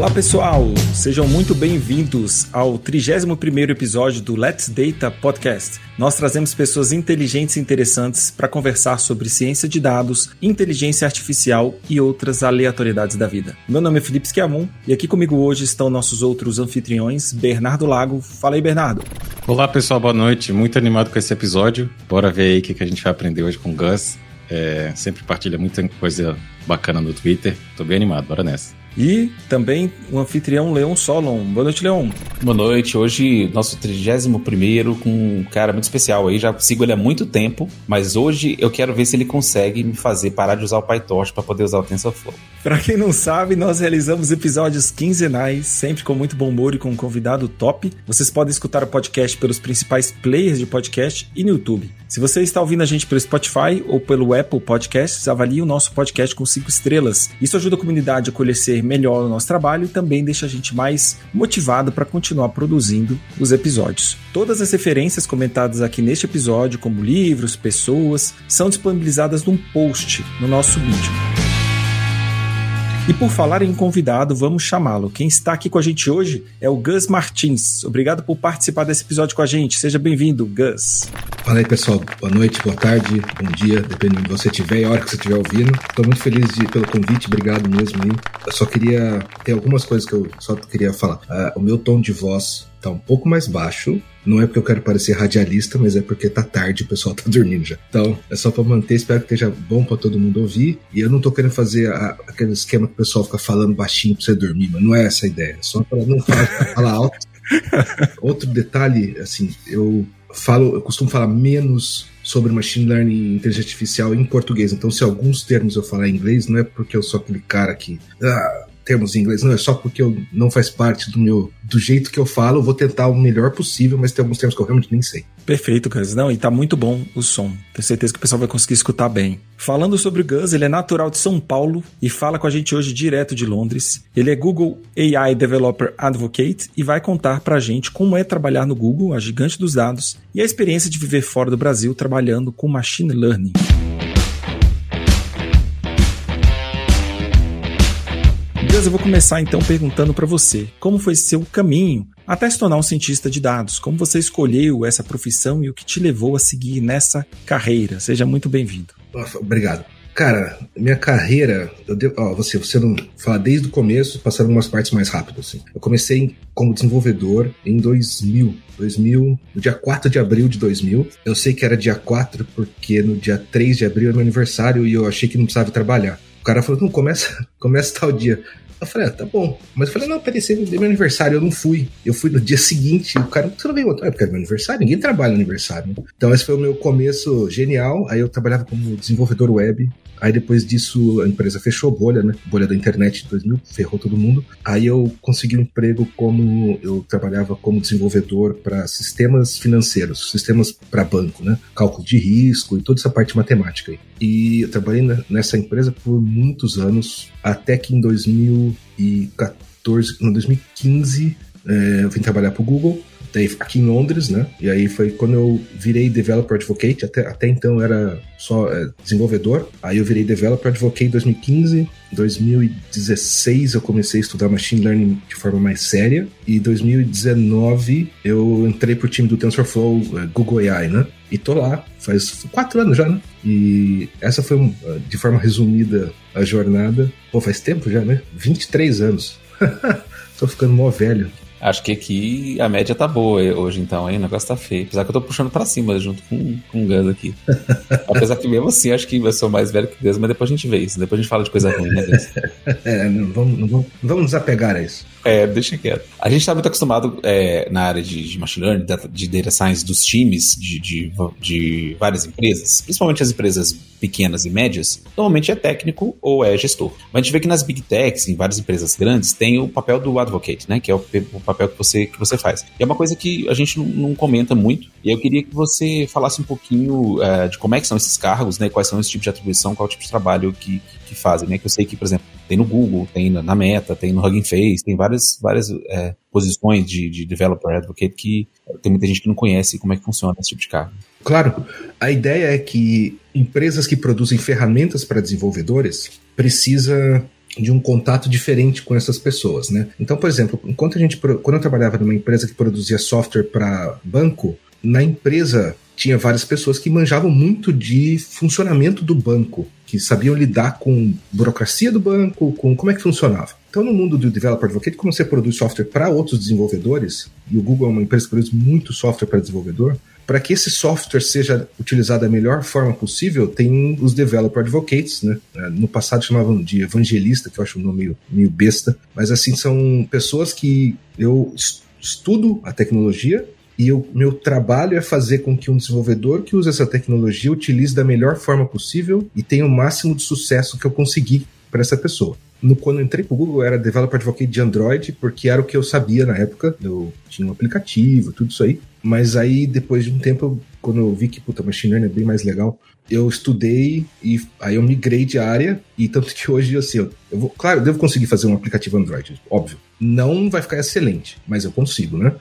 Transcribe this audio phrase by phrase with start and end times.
[0.00, 5.78] Olá pessoal, sejam muito bem-vindos ao 31º episódio do Let's Data Podcast.
[5.98, 12.00] Nós trazemos pessoas inteligentes e interessantes para conversar sobre ciência de dados, inteligência artificial e
[12.00, 13.54] outras aleatoriedades da vida.
[13.68, 18.22] Meu nome é Felipe Schiavon e aqui comigo hoje estão nossos outros anfitriões, Bernardo Lago.
[18.22, 19.02] Fala aí, Bernardo.
[19.46, 20.50] Olá pessoal, boa noite.
[20.50, 21.90] Muito animado com esse episódio.
[22.08, 24.16] Bora ver aí o que a gente vai aprender hoje com o Gus.
[24.48, 27.54] É, sempre partilha muita coisa bacana no Twitter.
[27.76, 28.79] Tô bem animado, bora nessa.
[28.96, 31.44] E também o anfitrião Leon Solon.
[31.44, 32.08] Boa noite, Leon.
[32.42, 32.96] Boa noite.
[32.96, 34.38] Hoje, nosso 31
[34.94, 36.38] com um cara muito especial aí.
[36.38, 39.94] Já sigo ele há muito tempo, mas hoje eu quero ver se ele consegue me
[39.94, 42.34] fazer parar de usar o PyTorch para poder usar o TensorFlow.
[42.62, 46.90] Para quem não sabe, nós realizamos episódios quinzenais, sempre com muito bom humor e com
[46.90, 47.90] um convidado top.
[48.06, 51.90] Vocês podem escutar o podcast pelos principais players de podcast e no YouTube.
[52.08, 55.92] Se você está ouvindo a gente pelo Spotify ou pelo Apple Podcasts, avalie o nosso
[55.92, 57.30] podcast com cinco estrelas.
[57.40, 60.74] Isso ajuda a comunidade a conhecer melhor o nosso trabalho e também deixa a gente
[60.74, 64.16] mais motivado para continuar produzindo os episódios.
[64.32, 70.48] Todas as referências comentadas aqui neste episódio, como livros, pessoas, são disponibilizadas num post no
[70.48, 71.49] nosso vídeo.
[73.10, 75.10] E por falar em convidado, vamos chamá-lo.
[75.10, 77.82] Quem está aqui com a gente hoje é o Gus Martins.
[77.82, 79.80] Obrigado por participar desse episódio com a gente.
[79.80, 81.10] Seja bem-vindo, Gus.
[81.44, 82.00] Fala aí, pessoal.
[82.20, 85.16] Boa noite, boa tarde, bom dia, dependendo de você estiver e a hora que você
[85.16, 85.72] estiver ouvindo.
[85.72, 88.12] Estou muito feliz de, pelo convite, obrigado mesmo aí.
[88.46, 89.26] Eu só queria.
[89.42, 91.16] Tem algumas coisas que eu só queria falar.
[91.16, 94.00] Uh, o meu tom de voz tá um pouco mais baixo.
[94.24, 97.22] Não é porque eu quero parecer radialista, mas é porque tá tarde, o pessoal tá
[97.28, 97.76] dormindo já.
[97.88, 100.78] Então, é só para manter, espero que esteja bom para todo mundo ouvir.
[100.92, 104.14] E eu não tô querendo fazer a, aquele esquema que o pessoal fica falando baixinho
[104.14, 105.56] pra você dormir, mas não é essa a ideia.
[105.58, 107.18] É só para não falar, falar alto.
[108.20, 114.14] Outro detalhe, assim, eu falo, eu costumo falar menos sobre machine learning e inteligência artificial
[114.14, 114.72] em português.
[114.72, 117.74] Então, se alguns termos eu falar em inglês, não é porque eu sou aquele cara
[117.74, 121.52] que ah, termos em inglês, não é só porque eu não faz parte do meu
[121.62, 124.56] do jeito que eu falo, eu vou tentar o melhor possível, mas tem alguns termos
[124.56, 125.24] que eu realmente nem sei.
[125.46, 126.14] Perfeito, Gus.
[126.14, 127.52] Não, e tá muito bom o som.
[127.72, 129.40] Tenho certeza que o pessoal vai conseguir escutar bem.
[129.56, 132.74] Falando sobre o Gus, ele é natural de São Paulo e fala com a gente
[132.74, 134.04] hoje direto de Londres.
[134.14, 138.74] Ele é Google AI Developer Advocate e vai contar pra gente como é trabalhar no
[138.74, 142.68] Google, a gigante dos dados, e a experiência de viver fora do Brasil trabalhando com
[142.68, 143.52] machine learning.
[148.82, 152.82] Eu vou começar então perguntando para você, como foi seu caminho até se tornar um
[152.82, 153.78] cientista de dados?
[153.78, 158.00] Como você escolheu essa profissão e o que te levou a seguir nessa carreira?
[158.00, 158.94] Seja muito bem-vindo.
[159.38, 159.84] Obrigado.
[160.14, 164.66] Cara, minha carreira, eu devo, ó, você, você não fala desde o começo, passando algumas
[164.66, 165.60] partes mais rápido, assim.
[165.74, 171.06] Eu comecei como desenvolvedor em 2000, 2000, no dia 4 de abril de 2000.
[171.24, 174.86] Eu sei que era dia 4 porque no dia 3 de abril era meu aniversário
[174.86, 176.18] e eu achei que não precisava trabalhar.
[176.40, 178.42] O cara falou, não, começa, começa tal dia.
[178.80, 179.58] Eu falei, ah, tá bom.
[179.74, 181.88] Mas eu falei, não, peraí, você deu meu aniversário, eu não fui.
[182.04, 184.06] Eu fui no dia seguinte, o cara, você não veio ontem?
[184.06, 185.94] É porque é meu aniversário, ninguém trabalha no aniversário.
[186.16, 188.08] Então esse foi o meu começo genial.
[188.08, 189.90] Aí eu trabalhava como desenvolvedor web.
[190.20, 192.34] Aí depois disso a empresa fechou bolha, né?
[192.46, 194.44] Bolha da internet de 2000, ferrou todo mundo.
[194.64, 201.04] Aí eu consegui um emprego como eu trabalhava como desenvolvedor para sistemas financeiros, sistemas para
[201.04, 201.58] banco, né?
[201.74, 203.98] Cálculo de risco e toda essa parte matemática aí.
[204.20, 208.00] E eu trabalhei nessa empresa por muitos anos, até que em
[208.96, 211.36] 2014, no 2015,
[211.66, 213.02] é, eu vim trabalhar para o Google
[213.60, 214.46] aqui em Londres, né?
[214.60, 219.68] E aí foi quando eu virei Developer Advocate, até, até então era só é, desenvolvedor.
[219.82, 221.88] Aí eu virei Developer Advocate em 2015.
[222.12, 226.26] Em 2016 eu comecei a estudar Machine Learning de forma mais séria.
[226.46, 231.06] E em 2019 eu entrei pro time do TensorFlow é, Google AI, né?
[231.30, 233.20] E tô lá, faz quatro anos já, né?
[233.44, 234.74] E essa foi,
[235.08, 237.10] de forma resumida, a jornada.
[237.30, 238.20] Pô, faz tempo já, né?
[238.34, 239.38] 23 anos.
[240.38, 241.30] tô ficando mó velho.
[241.60, 244.16] Acho que aqui a média tá boa hoje, então, hein?
[244.16, 244.84] O negócio tá feio.
[244.84, 247.34] Apesar que eu tô puxando pra cima junto com, com o Gus aqui.
[248.08, 250.50] Apesar que mesmo assim, acho que eu sou mais velho que o Gus, mas depois
[250.50, 250.98] a gente vê isso.
[250.98, 252.30] Depois a gente fala de coisa ruim, né, Gus?
[252.82, 255.04] é, não vamos, não vamos, não vamos desapegar a isso.
[255.24, 256.08] É, deixa quieto.
[256.18, 259.84] A gente está muito acostumado é, na área de, de machine learning, de data science,
[259.84, 265.54] dos times de, de, de, várias empresas, principalmente as empresas pequenas e médias, normalmente é
[265.54, 266.90] técnico ou é gestor.
[267.12, 270.00] Mas a gente vê que nas big techs, em várias empresas grandes, tem o papel
[270.00, 270.80] do advocate, né?
[270.80, 272.64] Que é o, o papel que você, que você faz.
[272.78, 275.54] E é uma coisa que a gente não, não comenta muito, e eu queria que
[275.54, 278.70] você falasse um pouquinho é, de como é que são esses cargos, né?
[278.70, 281.48] Quais são esse tipo de atribuição, qual é o tipo de trabalho que, que fazem,
[281.48, 281.58] né?
[281.58, 284.44] Que eu sei que, por exemplo, tem no Google, tem na Meta, tem no Hugging
[284.44, 288.48] Face, tem várias, várias é, posições de, de developer advocate que
[288.82, 290.92] tem muita gente que não conhece como é que funciona esse tipo de cargo.
[291.22, 291.66] Claro,
[291.98, 297.24] a ideia é que empresas que produzem ferramentas para desenvolvedores precisa
[297.58, 299.88] de um contato diferente com essas pessoas, né?
[299.98, 303.98] Então, por exemplo, enquanto a gente, quando eu trabalhava numa empresa que produzia software para
[304.04, 310.34] banco, na empresa tinha várias pessoas que manjavam muito de funcionamento do banco, que sabiam
[310.34, 313.50] lidar com burocracia do banco, com como é que funcionava.
[313.68, 317.62] Então, no mundo do Developer Advocate, como você produz software para outros desenvolvedores, e o
[317.62, 319.94] Google é uma empresa que produz muito software para desenvolvedor,
[320.26, 325.36] para que esse software seja utilizado da melhor forma possível, tem os Developer Advocates, né?
[325.54, 329.30] É, no passado chamavam de evangelista, que eu acho um nome meio, meio besta, mas
[329.30, 331.54] assim, são pessoas que eu
[332.00, 333.46] estudo a tecnologia
[333.80, 337.94] e o meu trabalho é fazer com que um desenvolvedor que usa essa tecnologia utilize
[337.94, 341.96] da melhor forma possível e tenha o máximo de sucesso que eu conseguir para essa
[341.96, 342.36] pessoa.
[342.60, 345.64] No, quando eu entrei pro Google, eu era Developer Advocate de Android, porque era o
[345.64, 346.76] que eu sabia na época.
[346.82, 348.78] Eu tinha um aplicativo, tudo isso aí.
[349.02, 352.24] Mas aí, depois de um tempo, quando eu vi que, puta, machine learning é bem
[352.26, 352.78] mais legal,
[353.10, 355.80] eu estudei e aí eu migrei de área.
[355.96, 358.98] E tanto que hoje, assim, eu, eu vou, claro, eu devo conseguir fazer um aplicativo
[358.98, 359.78] Android, óbvio.
[359.98, 362.34] Não vai ficar excelente, mas eu consigo, né?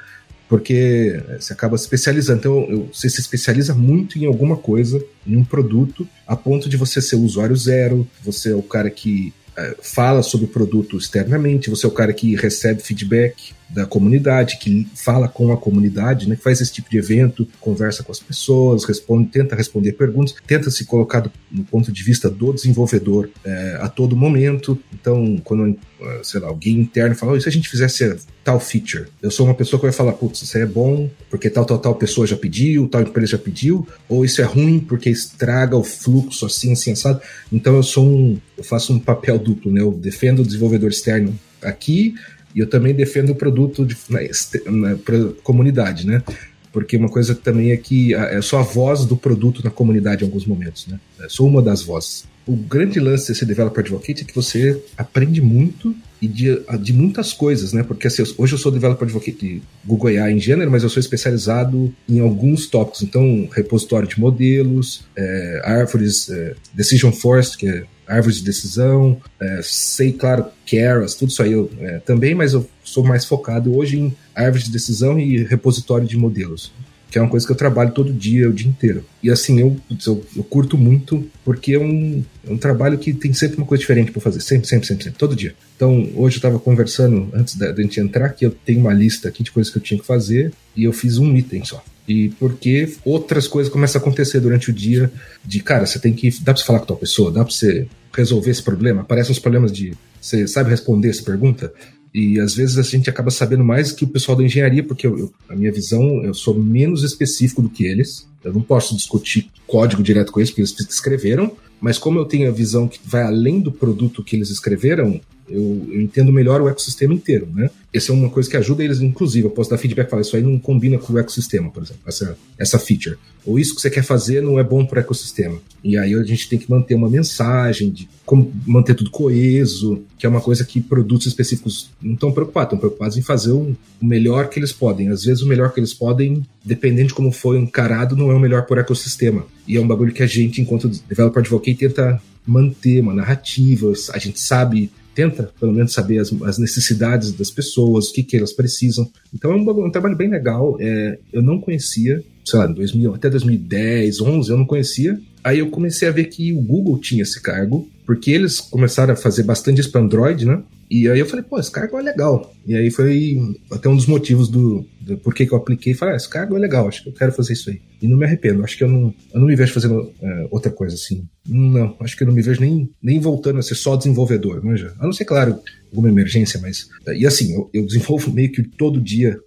[0.50, 2.40] Porque você acaba se especializando.
[2.40, 7.02] Então, você se especializa muito em alguma coisa, em um produto, a ponto de você
[7.02, 11.70] ser o usuário zero, você é o cara que é, fala sobre o produto externamente,
[11.70, 16.36] você é o cara que recebe feedback, da comunidade, que fala com a comunidade, né,
[16.36, 20.72] que faz esse tipo de evento, conversa com as pessoas, responde, tenta responder perguntas, tenta
[20.72, 24.78] se colocar do, no ponto de vista do desenvolvedor é, a todo momento.
[24.94, 28.60] Então, quando, é, sei lá, alguém interno fala, oh, e se a gente fizesse tal
[28.60, 29.06] feature?
[29.22, 31.96] Eu sou uma pessoa que vai falar, putz, isso é bom porque tal, tal, tal
[31.96, 36.46] pessoa já pediu, tal empresa já pediu, ou isso é ruim porque estraga o fluxo
[36.46, 37.22] assim, assim, assado.
[37.52, 39.82] Então, eu sou um, eu faço um papel duplo, né?
[39.82, 42.16] Eu defendo o desenvolvedor externo aqui,
[42.56, 44.20] e eu também defendo o produto de, na,
[44.72, 44.98] na
[45.44, 46.24] comunidade, né?
[46.72, 50.28] Porque uma coisa também é que é só a voz do produto na comunidade em
[50.28, 51.00] alguns momentos, né?
[51.20, 52.26] Eu sou uma das vozes.
[52.46, 57.34] O grande lance desse Developer Advocate é que você aprende muito e de, de muitas
[57.34, 57.84] coisas, né?
[57.84, 61.00] Porque assim, hoje eu sou Developer Advocate de Google AI em gênero, mas eu sou
[61.00, 63.02] especializado em alguns tópicos.
[63.02, 69.62] Então, repositório de modelos, é, árvores, é, Decision Forest, que é árvores de decisão, é,
[69.64, 74.00] sei, claro, Keras, tudo isso aí eu, é, também, mas eu sou mais focado hoje
[74.00, 76.74] em árvores de decisão e repositório de modelos,
[77.10, 79.04] que é uma coisa que eu trabalho todo dia, o dia inteiro.
[79.22, 83.34] E assim, eu, eu, eu curto muito, porque é um, é um trabalho que tem
[83.34, 85.56] sempre uma coisa diferente para fazer, sempre, sempre, sempre, sempre, todo dia.
[85.76, 89.44] Então, hoje eu estava conversando, antes da, gente entrar, que eu tenho uma lista aqui
[89.44, 92.92] de coisas que eu tinha que fazer, e eu fiz um item só e porque
[93.06, 95.12] outras coisas começam a acontecer durante o dia
[95.46, 97.88] de, cara, você tem que, dá pra você falar com tua pessoa, dá pra você
[98.12, 101.72] resolver esse problema, aparecem os problemas de, você sabe responder essa pergunta?
[102.14, 105.18] E às vezes a gente acaba sabendo mais que o pessoal da engenharia, porque eu,
[105.18, 108.28] eu, a minha visão, eu sou menos específico do que eles.
[108.44, 112.50] Eu não posso discutir código direto com eles, porque eles escreveram, mas como eu tenho
[112.50, 115.20] a visão que vai além do produto que eles escreveram,
[115.50, 117.70] eu, entendo melhor o ecossistema inteiro, né?
[117.92, 119.48] Essa é uma coisa que ajuda eles, inclusive.
[119.48, 122.02] Eu posso dar feedback e falar, isso aí não combina com o ecossistema, por exemplo,
[122.06, 123.18] essa, essa feature.
[123.46, 125.58] Ou isso que você quer fazer não é bom para o ecossistema.
[125.84, 130.26] E aí a gente tem que manter uma mensagem de como manter tudo coeso, que
[130.26, 134.06] é uma coisa que produtos específicos não estão preocupados, estão preocupados em fazer o, o
[134.06, 135.10] melhor que eles podem.
[135.10, 138.40] Às vezes o melhor que eles podem, dependendo de como foi encarado, não é o
[138.40, 139.46] melhor por ecossistema.
[139.68, 144.18] E é um bagulho que a gente, enquanto developer advocate, tenta manter uma narrativa, a
[144.18, 148.54] gente sabe tenta, pelo menos, saber as, as, necessidades das pessoas, o que, que elas
[148.54, 149.10] precisam.
[149.34, 150.78] Então é um, um trabalho bem legal.
[150.80, 155.20] É, eu não conhecia, sei lá, 2000, até 2010, 11, eu não conhecia.
[155.44, 159.16] Aí eu comecei a ver que o Google tinha esse cargo, porque eles começaram a
[159.16, 160.64] fazer bastante isso para Android, né?
[160.90, 162.52] E aí eu falei, pô, esse cargo é legal.
[162.66, 163.38] E aí foi
[163.72, 165.94] até um dos motivos do, do que eu apliquei.
[165.94, 167.80] Falei, ah, esse cargo é legal, acho que eu quero fazer isso aí.
[168.02, 170.72] E não me arrependo, acho que eu não, eu não me vejo fazendo é, outra
[170.72, 171.24] coisa assim.
[171.48, 174.92] Não, acho que eu não me vejo nem, nem voltando a ser só desenvolvedor, manja.
[174.98, 175.60] A não ser, claro,
[175.92, 176.90] alguma emergência, mas.
[177.16, 179.40] E assim, eu, eu desenvolvo meio que todo dia.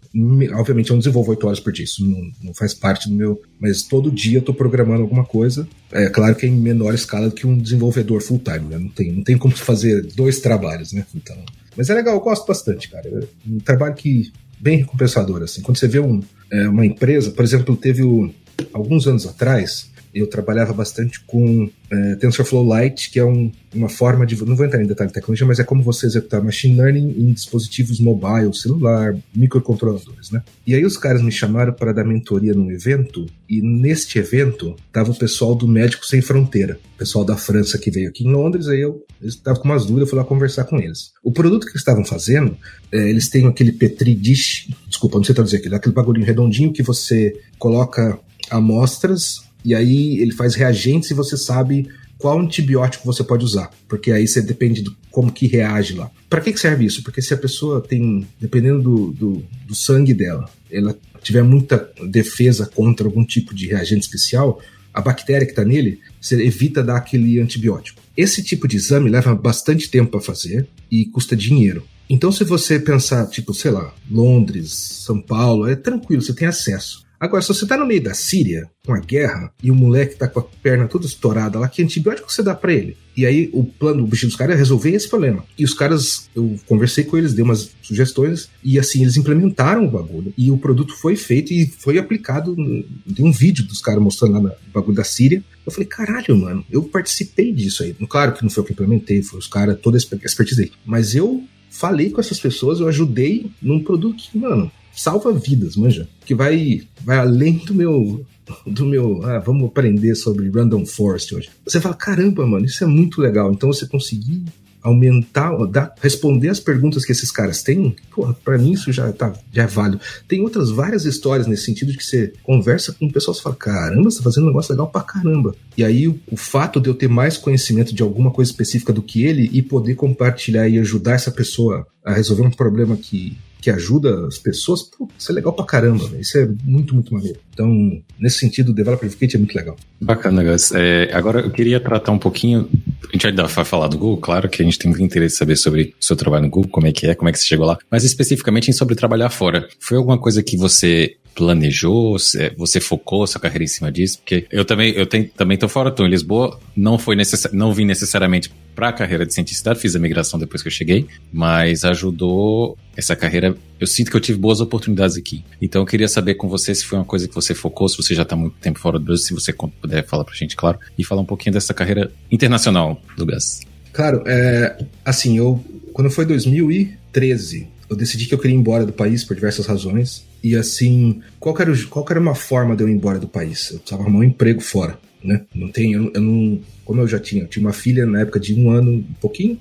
[0.54, 3.40] Obviamente, eu não desenvolvo oito horas por dia, isso não, não faz parte do meu.
[3.58, 5.66] Mas todo dia eu tô programando alguma coisa.
[5.90, 8.78] É claro que é em menor escala do que um desenvolvedor full-time, né?
[8.78, 11.06] Não tem, não tem como fazer dois trabalhos, né?
[11.14, 11.36] Então.
[11.76, 13.08] Mas é legal, eu gosto bastante, cara.
[13.08, 15.62] É um trabalho que bem recompensador, assim.
[15.62, 18.32] Quando você vê um, é, uma empresa, por exemplo, teve o,
[18.72, 24.26] alguns anos atrás, eu trabalhava bastante com é, TensorFlow Lite, que é um, uma forma
[24.26, 24.36] de.
[24.44, 27.32] Não vou entrar em detalhe de tecnologia, mas é como você executar machine learning em
[27.32, 30.42] dispositivos mobile, celular, microcontroladores, né?
[30.66, 35.10] E aí os caras me chamaram para dar mentoria num evento, e neste evento tava
[35.10, 38.68] o pessoal do Médico Sem Fronteira, o pessoal da França que veio aqui em Londres,
[38.68, 41.12] aí eu estava com umas dúvidas, eu fui lá conversar com eles.
[41.22, 42.56] O produto que eles estavam fazendo,
[42.90, 46.82] é, eles têm aquele Petri dish, desculpa, não sei traduzir aquilo, aquele bagulhinho redondinho que
[46.82, 48.18] você coloca
[48.50, 51.88] amostras e aí ele faz reagentes e você sabe
[52.18, 56.10] qual antibiótico você pode usar, porque aí você depende de como que reage lá.
[56.30, 57.02] Para que, que serve isso?
[57.02, 62.64] Porque se a pessoa tem, dependendo do, do, do sangue dela, ela tiver muita defesa
[62.66, 64.60] contra algum tipo de reagente especial,
[64.94, 68.00] a bactéria que está nele, você evita dar aquele antibiótico.
[68.16, 71.82] Esse tipo de exame leva bastante tempo para fazer e custa dinheiro.
[72.08, 77.06] Então, se você pensar, tipo, sei lá, Londres, São Paulo, é tranquilo, você tem acesso.
[77.22, 80.26] Agora, se você tá no meio da Síria, com a guerra, e o moleque tá
[80.26, 82.96] com a perna toda estourada lá, que antibiótico você dá para ele?
[83.16, 85.44] E aí, o plano, o objetivo dos caras é resolver esse problema.
[85.56, 89.90] E os caras, eu conversei com eles, dei umas sugestões, e assim, eles implementaram o
[89.90, 90.34] bagulho.
[90.36, 92.56] E o produto foi feito e foi aplicado.
[92.56, 95.44] Tem um vídeo dos caras mostrando lá no bagulho da Síria.
[95.64, 97.94] Eu falei, caralho, mano, eu participei disso aí.
[98.08, 100.72] Claro que não foi eu que implementei, foi os caras, toda a expertise aí.
[100.84, 106.08] Mas eu falei com essas pessoas, eu ajudei num produto que, mano, salva vidas, manja.
[106.24, 108.24] Que vai, vai além do meu.
[108.66, 109.24] Do meu.
[109.24, 111.50] Ah, vamos aprender sobre Random Forest hoje.
[111.64, 113.52] Você fala, caramba, mano, isso é muito legal.
[113.52, 114.44] Então você conseguir
[114.82, 119.32] aumentar, dar, responder as perguntas que esses caras têm, porra, pra mim isso já, tá,
[119.52, 120.00] já é válido.
[120.26, 123.54] Tem outras várias histórias nesse sentido de que você conversa com o pessoal e fala,
[123.54, 125.54] caramba, você tá fazendo um negócio legal pra caramba.
[125.76, 129.02] E aí o, o, fato de eu ter mais conhecimento de alguma coisa específica do
[129.02, 133.70] que ele e poder compartilhar e ajudar essa pessoa a resolver um problema que que
[133.70, 137.38] ajuda as pessoas, pô, isso é legal pra caramba, isso é muito, muito maneiro.
[137.54, 139.76] Então, nesse sentido, o Developer Advocate é muito legal.
[140.00, 140.72] Bacana, Gus.
[140.72, 142.68] É, agora eu queria tratar um pouquinho,
[143.08, 145.56] a gente vai falar do Google, claro que a gente tem muito interesse em saber
[145.56, 147.64] sobre o seu trabalho no Google, como é que é, como é que você chegou
[147.64, 149.68] lá, mas especificamente sobre trabalhar fora.
[149.78, 152.16] Foi alguma coisa que você planejou?
[152.56, 154.18] Você focou sua carreira em cima disso?
[154.18, 157.72] Porque eu também, eu tenho, também tô fora, tô em Lisboa, não foi necess, não
[157.72, 161.84] vim necessariamente para a carreira de cientista, fiz a migração depois que eu cheguei, mas
[161.84, 163.54] ajudou essa carreira.
[163.78, 165.44] Eu sinto que eu tive boas oportunidades aqui.
[165.60, 168.14] Então eu queria saber com você se foi uma coisa que você focou, se você
[168.14, 171.04] já está muito tempo fora do Brasil, se você puder falar pra gente, claro, e
[171.04, 173.60] falar um pouquinho dessa carreira internacional do Gas.
[173.92, 175.62] Claro, é, assim, eu
[175.92, 180.26] quando foi 2013, eu decidi que eu queria ir embora do país por diversas razões.
[180.42, 183.70] E assim, qual era, qual era uma forma de eu ir embora do país?
[183.70, 185.42] Eu precisava arrumar um emprego fora, né?
[185.54, 188.40] Não tem, eu, eu não, como eu já tinha, eu tinha uma filha na época
[188.40, 189.60] de um ano, um pouquinho,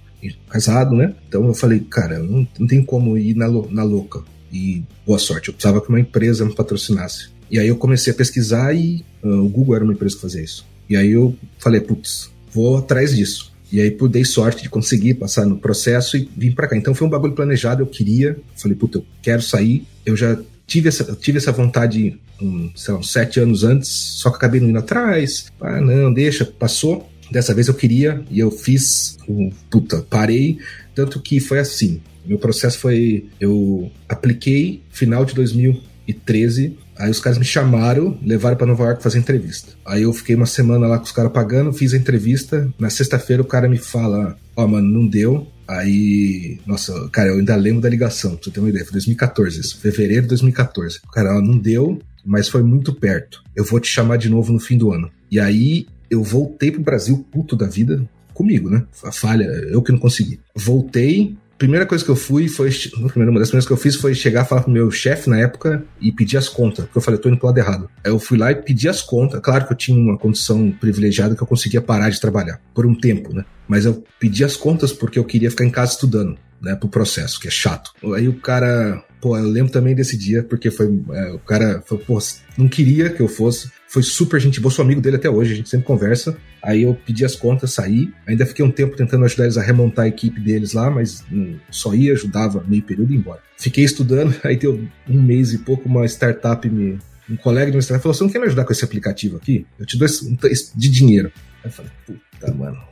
[0.50, 1.14] casado, né?
[1.28, 4.24] Então eu falei, cara, não, não tem como ir na, na louca.
[4.52, 7.30] E boa sorte, eu precisava que uma empresa me patrocinasse.
[7.50, 10.42] E aí eu comecei a pesquisar e uh, o Google era uma empresa que fazia
[10.42, 10.66] isso.
[10.90, 13.51] E aí eu falei, putz, vou atrás disso.
[13.72, 16.76] E aí dei sorte de conseguir passar no processo e vim para cá.
[16.76, 18.38] Então foi um bagulho planejado, eu queria.
[18.56, 19.86] Falei, puta, eu quero sair.
[20.06, 20.38] Eu já
[20.68, 24.60] tive essa, tive essa vontade um, sei lá, uns sete anos antes, só que acabei
[24.60, 25.46] não indo atrás.
[25.62, 27.10] Ah, não, deixa, passou.
[27.32, 30.58] Dessa vez eu queria e eu fiz, um, puta, parei.
[30.94, 32.02] Tanto que foi assim.
[32.26, 33.26] Meu processo foi.
[33.40, 39.18] Eu apliquei final de 2013 Aí os caras me chamaram, levaram para Nova York fazer
[39.18, 39.74] entrevista.
[39.84, 42.72] Aí eu fiquei uma semana lá com os caras pagando, fiz a entrevista.
[42.78, 45.48] Na sexta-feira o cara me fala: Ó, oh, mano, não deu.
[45.68, 48.86] Aí, nossa, cara, eu ainda lembro da ligação, pra você ter uma ideia.
[48.86, 51.00] Foi 2014, isso, fevereiro de 2014.
[51.04, 53.42] O cara, não deu, mas foi muito perto.
[53.56, 55.10] Eu vou te chamar de novo no fim do ano.
[55.32, 58.84] E aí eu voltei pro Brasil, puto da vida, comigo, né?
[59.04, 60.40] A falha, eu que não consegui.
[60.54, 62.72] Voltei, primeira coisa que eu fui foi.
[62.98, 66.12] Uma das primeiras que eu fiz foi chegar, falar pro meu chefe na época e
[66.12, 66.86] pedir as contas.
[66.86, 67.90] Porque eu falei, eu tô indo pro lado errado.
[68.04, 69.40] Aí eu fui lá e pedi as contas.
[69.42, 72.96] Claro que eu tinha uma condição privilegiada que eu conseguia parar de trabalhar por um
[72.96, 73.46] tempo, né?
[73.68, 76.76] Mas eu pedi as contas porque eu queria ficar em casa estudando, né?
[76.76, 77.92] Pro processo, que é chato.
[78.16, 79.04] Aí o cara.
[79.20, 80.88] Pô, eu lembro também desse dia, porque foi.
[81.12, 82.20] É, o cara pô,
[82.58, 85.56] não queria que eu fosse foi super gente boa, sou amigo dele até hoje, a
[85.58, 86.38] gente sempre conversa.
[86.64, 88.10] Aí eu pedi as contas, saí.
[88.26, 91.26] Ainda fiquei um tempo tentando ajudar eles a remontar a equipe deles lá, mas
[91.70, 93.42] só ia, ajudava meio período e embora.
[93.58, 97.00] Fiquei estudando, aí deu um mês e pouco, uma startup me.
[97.30, 99.66] Um colega de uma startup falou: Você não quer me ajudar com esse aplicativo aqui?
[99.78, 101.30] Eu te dou esse, de dinheiro.
[101.62, 102.91] Aí eu falei: Puta, mano.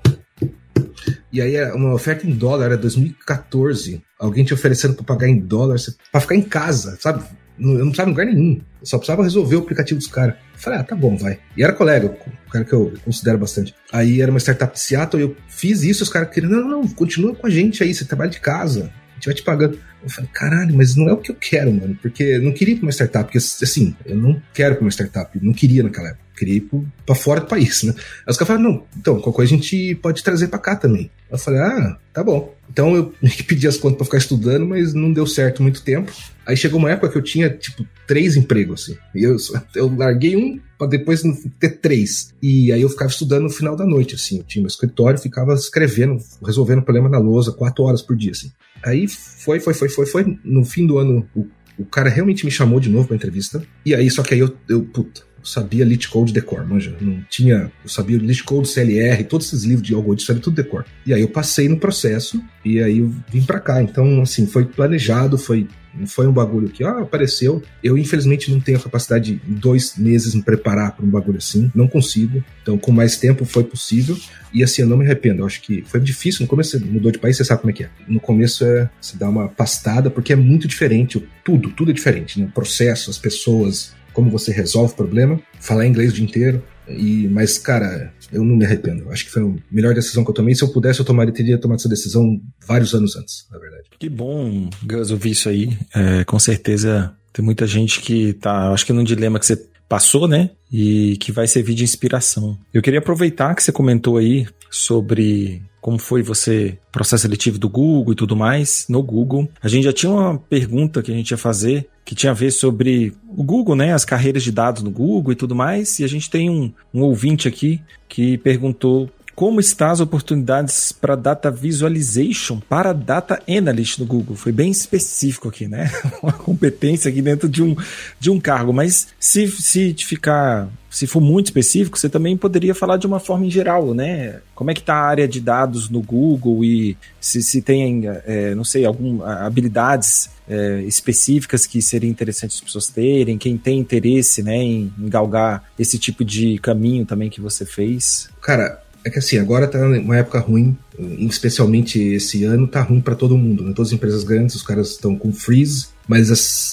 [1.32, 4.02] E aí uma oferta em dólar, era 2014.
[4.20, 5.78] Alguém te oferecendo para pagar em dólar,
[6.12, 7.24] para ficar em casa, sabe?
[7.60, 8.62] Eu não precisava em lugar nenhum.
[8.80, 10.36] Eu só precisava resolver o aplicativo dos caras.
[10.56, 11.40] Falei, ah, tá bom, vai.
[11.56, 13.76] E era colega, o cara que eu considero bastante.
[13.92, 17.36] Aí era uma startup de Seattle, eu fiz isso, os caras queriam, não, não, continua
[17.36, 19.78] com a gente aí, você trabalha de casa, a gente vai te pagando.
[20.02, 22.74] Eu falei, caralho, mas não é o que eu quero, mano, porque eu não queria
[22.74, 26.10] ir pra uma startup, porque assim, eu não quero pra uma startup, não queria naquela
[26.10, 26.70] época ir
[27.06, 27.94] pra fora do país, né?
[27.98, 31.10] Aí os caras falaram, não, então, qualquer coisa a gente pode trazer pra cá também.
[31.30, 32.54] Eu falei, ah, tá bom.
[32.70, 33.14] Então eu
[33.48, 36.12] pedi as contas pra ficar estudando, mas não deu certo muito tempo.
[36.46, 38.98] Aí chegou uma época que eu tinha, tipo, três empregos, assim.
[39.14, 39.36] E eu,
[39.76, 41.22] eu larguei um pra depois
[41.60, 42.34] ter três.
[42.42, 44.38] E aí eu ficava estudando no final da noite, assim.
[44.38, 48.52] Eu tinha meu escritório, ficava escrevendo, resolvendo problema na lousa, quatro horas por dia, assim.
[48.84, 50.40] Aí foi, foi, foi, foi, foi.
[50.44, 51.46] No fim do ano, o
[51.80, 53.64] o cara realmente me chamou de novo pra entrevista.
[53.86, 56.96] E aí, só que aí eu, eu puta, sabia lit code decor, manja.
[57.00, 57.72] Não tinha.
[57.84, 60.86] Eu sabia lit code, CLR, todos esses livros de algoritmos, sabia tudo decor.
[61.06, 63.82] E aí eu passei no processo e aí eu vim para cá.
[63.82, 67.64] Então, assim, foi planejado, foi não foi um bagulho que ah, apareceu.
[67.84, 71.38] Eu, infelizmente, não tenho a capacidade de, em dois meses, me preparar para um bagulho
[71.38, 71.72] assim.
[71.74, 72.44] Não consigo.
[72.62, 74.18] Então, com mais tempo foi possível.
[74.54, 75.42] E assim, eu não me arrependo.
[75.42, 76.44] Eu acho que foi difícil.
[76.44, 77.90] No começo você mudou de país, você sabe como é que é.
[78.08, 81.24] No começo é se dá uma pastada, porque é muito diferente.
[81.44, 82.40] Tudo, tudo é diferente.
[82.40, 82.46] Né?
[82.46, 85.40] O processo, as pessoas, como você resolve o problema.
[85.62, 86.62] Falar inglês o dia inteiro.
[86.90, 89.10] E, mas, cara, eu não me arrependo.
[89.10, 90.54] Acho que foi a melhor decisão que eu tomei.
[90.54, 93.84] Se eu pudesse, eu tomaria, teria tomado essa decisão vários anos antes, na verdade.
[93.98, 95.78] Que bom, Gus, ouvir isso aí.
[95.96, 99.56] É, com certeza tem muita gente que tá, acho que num dilema que você
[99.88, 100.50] passou, né?
[100.70, 102.58] E que vai servir de inspiração.
[102.74, 108.14] Eu queria aproveitar que você comentou aí sobre como foi você processo seletivo do Google
[108.14, 109.50] e tudo mais no Google.
[109.60, 112.52] A gente já tinha uma pergunta que a gente ia fazer que tinha a ver
[112.52, 116.00] sobre o Google, né, as carreiras de dados no Google e tudo mais.
[116.00, 121.16] E a gente tem um, um ouvinte aqui que perguntou como está as oportunidades para
[121.16, 124.36] data visualization para data analyst no Google?
[124.36, 125.90] Foi bem específico aqui, né?
[126.22, 127.74] Uma competência aqui dentro de um,
[128.20, 128.74] de um cargo.
[128.74, 133.46] Mas se, se ficar, se for muito específico, você também poderia falar de uma forma
[133.46, 134.42] em geral, né?
[134.54, 138.54] Como é que está a área de dados no Google e se, se tem, é,
[138.56, 144.44] não sei, algumas habilidades é, específicas que seria interessante as pessoas terem, quem tem interesse,
[144.44, 148.30] né, em, em galgar esse tipo de caminho também que você fez?
[148.42, 153.16] Cara, é que assim, agora tá uma época ruim, especialmente esse ano, tá ruim para
[153.16, 153.74] todo mundo, né?
[153.76, 156.32] Todas as empresas grandes, os caras estão com freeze, mas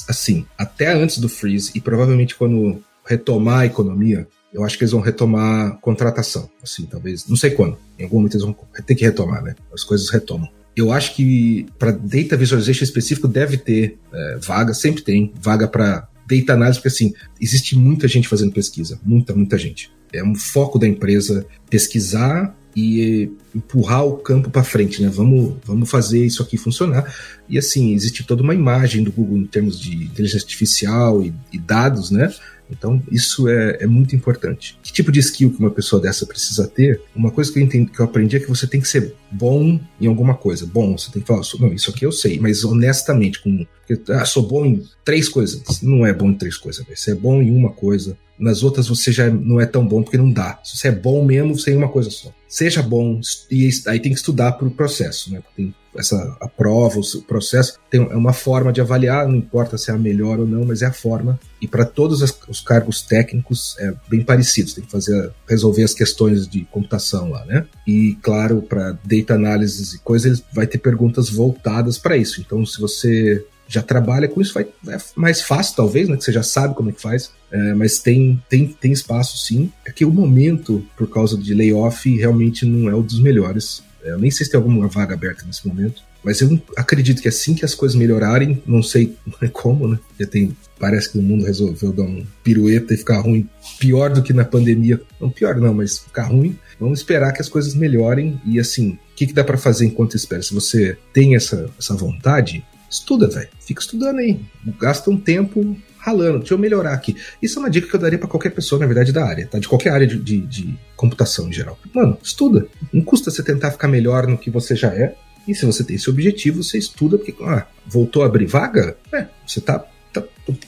[0.09, 4.93] assim, até antes do freeze e provavelmente quando retomar a economia, eu acho que eles
[4.93, 7.77] vão retomar contratação, assim, talvez, não sei quando.
[7.99, 9.55] Em algum momento eles vão ter que retomar, né?
[9.73, 10.49] As coisas retomam.
[10.75, 16.07] Eu acho que para data visualization específico deve ter é, vaga, sempre tem vaga para
[16.29, 19.91] data analysis, porque assim, existe muita gente fazendo pesquisa, muita, muita gente.
[20.19, 25.09] É um foco da empresa pesquisar e empurrar o campo para frente, né?
[25.09, 27.11] Vamos, vamos fazer isso aqui funcionar.
[27.49, 31.59] E assim, existe toda uma imagem do Google em termos de inteligência artificial e, e
[31.59, 32.31] dados, né?
[32.71, 34.79] Então, isso é, é, muito importante.
[34.83, 37.01] Que tipo de skill que uma pessoa dessa precisa ter?
[37.15, 39.81] Uma coisa que eu, entendi, que eu aprendi é que você tem que ser bom
[40.01, 40.67] em alguma coisa.
[40.67, 43.67] Bom, você tem que falar, não, isso aqui eu sei, mas honestamente, com,
[44.11, 45.63] ah, sou bom em três coisas.
[45.81, 49.13] Não é bom em três coisas, você é bom em uma coisa, nas outras você
[49.13, 50.59] já não é tão bom porque não dá.
[50.63, 52.33] Se você é bom mesmo, você é uma coisa só.
[52.49, 53.21] Seja bom,
[53.51, 55.43] e aí tem que estudar para o processo, né?
[55.57, 59.91] Tem essa a prova, o processo, tem é uma forma de avaliar, não importa se
[59.91, 61.39] é a melhor ou não, mas é a forma.
[61.61, 66.47] E para todos os cargos técnicos é bem parecido, tem que fazer resolver as questões
[66.47, 67.67] de computação lá, né?
[67.87, 72.41] E claro, para data analysis e coisas, vai ter perguntas voltadas para isso.
[72.41, 76.17] Então, se você já trabalha com isso, vai, é mais fácil, talvez, né?
[76.17, 77.31] Que você já sabe como é que faz.
[77.51, 79.71] É, mas tem, tem, tem espaço sim.
[79.85, 83.83] É que o momento, por causa de layoff, realmente não é o dos melhores.
[84.05, 86.03] É, eu nem sei se tem alguma vaga aberta nesse momento.
[86.23, 89.17] Mas eu acredito que assim que as coisas melhorarem, não sei
[89.53, 89.99] como, né?
[90.19, 93.49] Já tem, parece que o mundo resolveu dar um pirueta e ficar ruim,
[93.79, 95.01] pior do que na pandemia.
[95.21, 96.59] Não pior não, mas ficar ruim.
[96.81, 100.17] Vamos esperar que as coisas melhorem e assim, o que, que dá para fazer enquanto
[100.17, 100.43] espera?
[100.43, 103.49] Se você tem essa, essa vontade, Estuda, velho.
[103.61, 104.41] Fica estudando aí.
[104.79, 106.39] Gasta um tempo ralando.
[106.39, 107.17] Deixa eu melhorar aqui.
[107.43, 109.59] Isso é uma dica que eu daria para qualquer pessoa, na verdade, da área, tá?
[109.59, 111.79] De qualquer área de, de, de, computação em geral.
[111.93, 112.69] Mano, estuda.
[112.93, 115.17] Não custa você tentar ficar melhor no que você já é.
[115.49, 118.97] E se você tem esse objetivo, você estuda, porque, ah, voltou a abrir vaga?
[119.13, 120.23] É, você tá, tá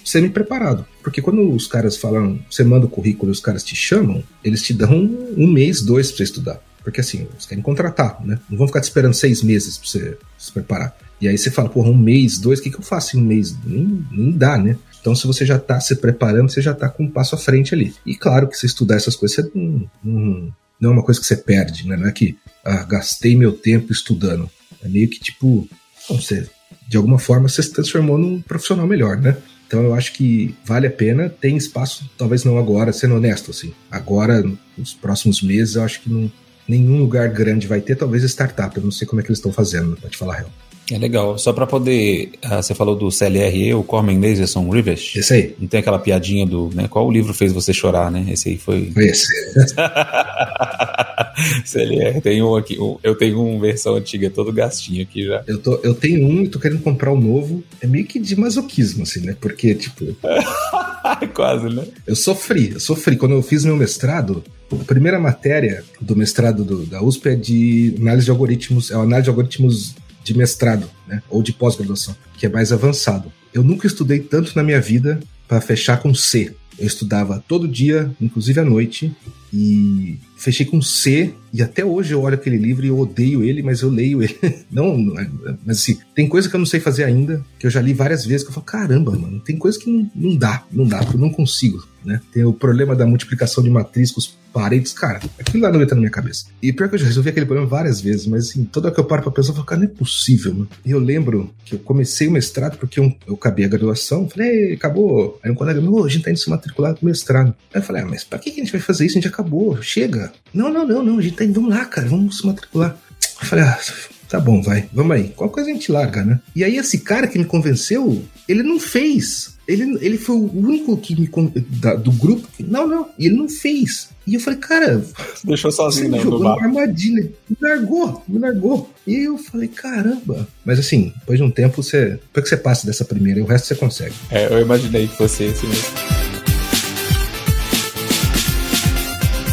[0.05, 0.87] semi-preparado.
[1.03, 4.63] Porque quando os caras falam, você manda o currículo e os caras te chamam, eles
[4.63, 6.61] te dão um, um mês, dois pra você estudar.
[6.83, 8.39] Porque assim, eles querem contratar, né?
[8.49, 10.97] Não vão ficar te esperando seis meses pra você se preparar.
[11.21, 13.25] E aí você fala, porra, um mês, dois, o que, que eu faço em um
[13.25, 13.57] mês?
[13.65, 14.77] Nem, nem dá, né?
[15.01, 17.75] Então, se você já está se preparando, você já está com um passo à frente
[17.75, 17.95] ali.
[18.05, 21.37] E claro que se estudar essas coisas, você não, não, é uma coisa que você
[21.37, 21.97] perde, né?
[21.97, 24.51] Não é que ah, gastei meu tempo estudando.
[24.83, 25.69] É meio que tipo,
[26.11, 26.47] não sei,
[26.87, 29.37] de alguma forma você se transformou num profissional melhor, né?
[29.67, 33.73] Então eu acho que vale a pena, tem espaço, talvez não agora, sendo honesto, assim.
[33.91, 34.43] Agora,
[34.77, 36.31] nos próximos meses, eu acho que não,
[36.67, 39.53] nenhum lugar grande vai ter, talvez startup, eu não sei como é que eles estão
[39.53, 40.51] fazendo, pra te falar real.
[40.91, 41.37] É legal.
[41.37, 42.31] Só para poder.
[42.45, 45.13] Uh, você falou do CLRE, o Corman Laserson Rivers.
[45.15, 45.55] Esse aí.
[45.59, 46.71] Não tem aquela piadinha do.
[46.75, 48.27] Né, qual o livro fez você chorar, né?
[48.31, 48.91] Esse aí foi.
[48.91, 49.27] Foi esse.
[51.65, 52.21] CLR.
[52.21, 52.81] Tem um aqui.
[52.81, 55.43] Um, eu tenho uma versão antiga, todo gastinho aqui já.
[55.47, 57.63] Eu, tô, eu tenho um e tô querendo comprar o um novo.
[57.81, 59.37] É meio que de masoquismo, assim, né?
[59.39, 60.17] Porque, tipo.
[61.35, 61.85] Quase, né?
[62.07, 63.17] Eu sofri, eu sofri.
[63.17, 67.95] Quando eu fiz meu mestrado, a primeira matéria do mestrado do, da USP é de
[68.01, 69.95] análise de algoritmos, é uma análise de algoritmos
[70.29, 71.23] de mestrado, né?
[71.29, 73.33] Ou de pós-graduação, que é mais avançado.
[73.53, 76.55] Eu nunca estudei tanto na minha vida para fechar com C.
[76.79, 79.13] Eu estudava todo dia, inclusive à noite,
[79.53, 83.63] e fechei com C e até hoje eu olho aquele livro e eu odeio ele,
[83.63, 84.37] mas eu leio ele.
[84.71, 85.29] não, é,
[85.65, 88.25] mas assim, tem coisa que eu não sei fazer ainda, que eu já li várias
[88.25, 91.19] vezes, que eu falo, caramba, mano, tem coisa que não, não dá, não dá, eu
[91.19, 92.21] não consigo, né?
[92.33, 95.95] Tem o problema da multiplicação de matriz com os parentes, cara, aquilo lá não entra
[95.95, 96.47] na minha cabeça.
[96.61, 99.05] E pior que eu já resolvi aquele problema várias vezes, mas assim, toda que eu
[99.05, 100.69] paro pra pensar, eu falo, cara, não é possível, mano.
[100.85, 104.75] E eu lembro que eu comecei o mestrado porque eu, eu acabei a graduação, falei,
[104.75, 105.39] acabou.
[105.45, 107.55] Aí um colega meu, oh, a gente tá indo se matricular pro mestrado.
[107.73, 109.17] Aí eu falei, ah, mas pra que a gente vai fazer isso?
[109.17, 110.33] A gente acabou, chega.
[110.53, 112.97] Não, não, não, não, a gente tá indo, vamos lá, cara, vamos se matricular.
[113.41, 113.79] Eu falei, ah,
[114.29, 115.33] tá bom, vai, vamos aí.
[115.35, 116.41] Qual coisa a gente larga, né?
[116.55, 119.57] E aí esse cara que me convenceu, ele não fez.
[119.67, 121.29] Ele, ele foi o único que me
[121.81, 122.49] da, do grupo.
[122.57, 124.09] Que, não, não, ele não fez.
[124.27, 125.05] E eu falei, cara.
[125.45, 126.21] Deixou sozinho, né?
[126.21, 127.31] Jogou uma armadilha.
[127.49, 128.91] Me largou, me largou.
[129.07, 130.49] E eu falei, caramba.
[130.65, 132.13] Mas assim, depois de um tempo, você.
[132.13, 134.15] Depois que você passa dessa primeira, o resto você consegue.
[134.31, 136.28] É, eu imaginei que fosse esse mesmo.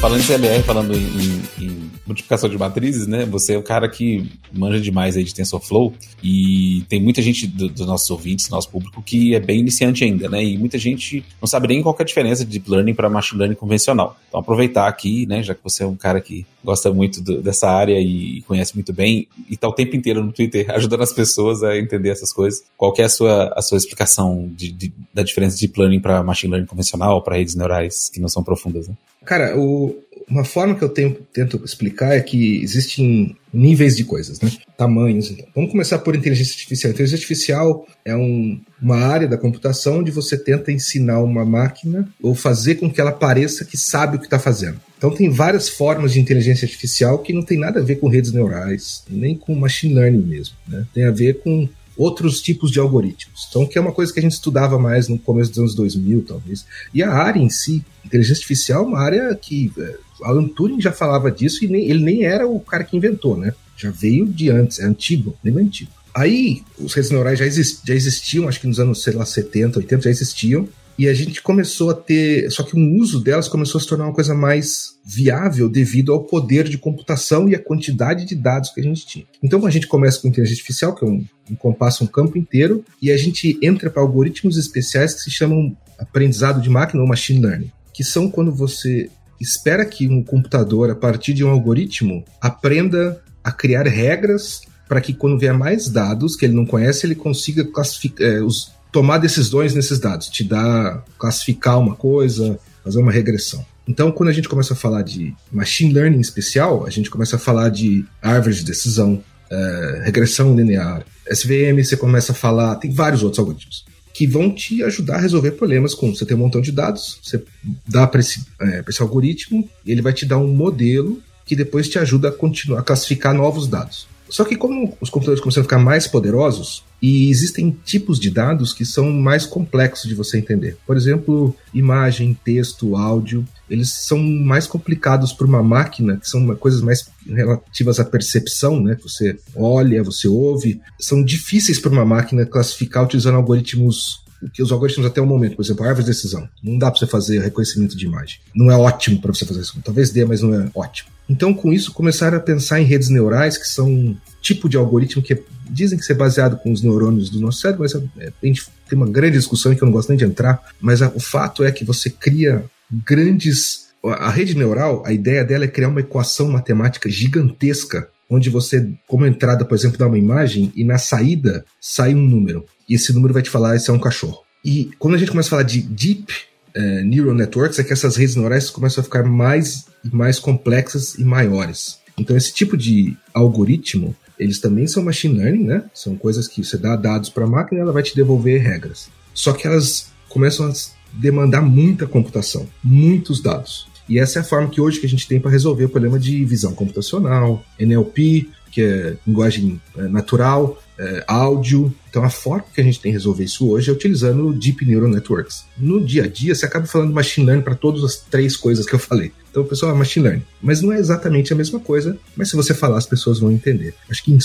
[0.06, 3.26] Falando de CLR, falando em, em, em, multiplicação de matrizes, né?
[3.26, 7.72] Você é o cara que manja demais aí de TensorFlow e tem muita gente dos
[7.72, 10.44] do nossos ouvintes, nosso público, que é bem iniciante ainda, né?
[10.44, 13.40] E muita gente não sabe nem qual é a diferença de Deep Learning para Machine
[13.40, 14.18] Learning convencional.
[14.28, 15.42] Então aproveitar aqui, né?
[15.42, 18.92] Já que você é um cara que gosta muito do, dessa área e conhece muito
[18.92, 22.64] bem e tá o tempo inteiro no Twitter ajudando as pessoas a entender essas coisas.
[22.78, 26.24] Qual é a sua, a sua explicação de, de, da diferença de Deep Learning para
[26.24, 28.96] Machine Learning convencional, para redes neurais que não são profundas, né?
[29.26, 29.96] Cara, o,
[30.30, 34.52] uma forma que eu tenho, tento explicar é que existem níveis de coisas, né?
[34.78, 35.30] Tamanhos.
[35.30, 35.46] Então.
[35.56, 36.92] Vamos começar por inteligência artificial.
[36.92, 42.36] Inteligência artificial é um, uma área da computação onde você tenta ensinar uma máquina ou
[42.36, 44.80] fazer com que ela pareça que sabe o que está fazendo.
[44.98, 48.32] Então tem várias formas de inteligência artificial que não tem nada a ver com redes
[48.32, 50.56] neurais, nem com machine learning mesmo.
[50.68, 50.86] Né?
[50.94, 53.48] Tem a ver com outros tipos de algoritmos.
[53.50, 56.24] Então, que é uma coisa que a gente estudava mais no começo dos anos 2000,
[56.24, 56.66] talvez.
[56.94, 60.92] E a área em si, inteligência artificial, é uma área que é, Alan Turing já
[60.92, 63.54] falava disso e nem, ele nem era o cara que inventou, né?
[63.78, 65.92] Já veio de antes, é antigo, bem antigo.
[66.14, 69.80] Aí, os redes neurais já, exist, já existiam, acho que nos anos, sei lá, 70,
[69.80, 72.50] 80 já existiam, e a gente começou a ter.
[72.50, 76.24] Só que o uso delas começou a se tornar uma coisa mais viável devido ao
[76.24, 79.26] poder de computação e a quantidade de dados que a gente tinha.
[79.44, 82.84] Então a gente começa com inteligência artificial, que é um, um compassa um campo inteiro,
[83.02, 87.42] e a gente entra para algoritmos especiais que se chamam aprendizado de máquina ou machine
[87.42, 93.22] learning, que são quando você espera que um computador, a partir de um algoritmo, aprenda
[93.44, 97.64] a criar regras para que quando vier mais dados que ele não conhece, ele consiga
[97.64, 103.66] classificar, é, os, tomar decisões nesses dados, te dar, classificar uma coisa, fazer uma regressão.
[103.88, 107.40] Então, quando a gente começa a falar de machine learning especial, a gente começa a
[107.40, 113.22] falar de árvores de decisão, é, regressão linear, SVM, você começa a falar, tem vários
[113.22, 113.86] outros algoritmos
[114.16, 117.44] que vão te ajudar a resolver problemas com você tem um montão de dados, você
[117.86, 122.00] dá para esse, é, esse algoritmo, ele vai te dar um modelo que depois te
[122.00, 124.08] ajuda a continuar a classificar novos dados.
[124.30, 128.74] Só que como os computadores começam a ficar mais poderosos, e existem tipos de dados
[128.74, 130.78] que são mais complexos de você entender.
[130.88, 136.82] Por exemplo, imagem, texto, áudio, eles são mais complicados para uma máquina, que são coisas
[136.82, 138.98] mais relativas à percepção, né?
[139.04, 145.08] Você olha, você ouve, são difíceis para uma máquina classificar utilizando algoritmos que os algoritmos
[145.08, 147.96] até o momento, por exemplo, a árvore de decisão, não dá para você fazer reconhecimento
[147.96, 148.40] de imagem.
[148.54, 149.80] Não é ótimo para você fazer isso.
[149.84, 151.10] Talvez dê, mas não é ótimo.
[151.28, 155.24] Então, com isso, começaram a pensar em redes neurais, que são um tipo de algoritmo
[155.24, 158.54] que dizem que é baseado com os neurônios do nosso cérebro, mas é, tem
[158.98, 160.62] uma grande discussão que eu não gosto nem de entrar.
[160.80, 163.86] Mas a, o fato é que você cria grandes.
[164.04, 169.26] A rede neural, a ideia dela é criar uma equação matemática gigantesca, onde você, como
[169.26, 172.64] entrada, por exemplo, dá uma imagem e na saída sai um número.
[172.88, 174.44] E esse número vai te falar se é um cachorro.
[174.64, 176.32] E quando a gente começa a falar de deep
[176.76, 181.16] uh, neural networks, é que essas redes neurais começam a ficar mais e mais complexas
[181.16, 182.00] e maiores.
[182.18, 185.84] Então, esse tipo de algoritmo, eles também são machine learning, né?
[185.94, 189.10] São coisas que você dá dados para a máquina e ela vai te devolver regras.
[189.34, 190.74] Só que elas começam a
[191.14, 193.88] demandar muita computação, muitos dados.
[194.08, 196.20] E essa é a forma que hoje que a gente tem para resolver o problema
[196.20, 201.94] de visão computacional, NLP, que é linguagem é, natural, é, áudio.
[202.10, 205.10] Então a forma que a gente tem de resolver isso hoje é utilizando Deep Neural
[205.10, 205.66] Networks.
[205.78, 208.96] No dia a dia, você acaba falando machine learning para todas as três coisas que
[208.96, 209.32] eu falei.
[209.52, 210.46] Então o pessoal é machine learning.
[210.62, 213.94] Mas não é exatamente a mesma coisa, mas se você falar, as pessoas vão entender.
[214.10, 214.40] Acho que em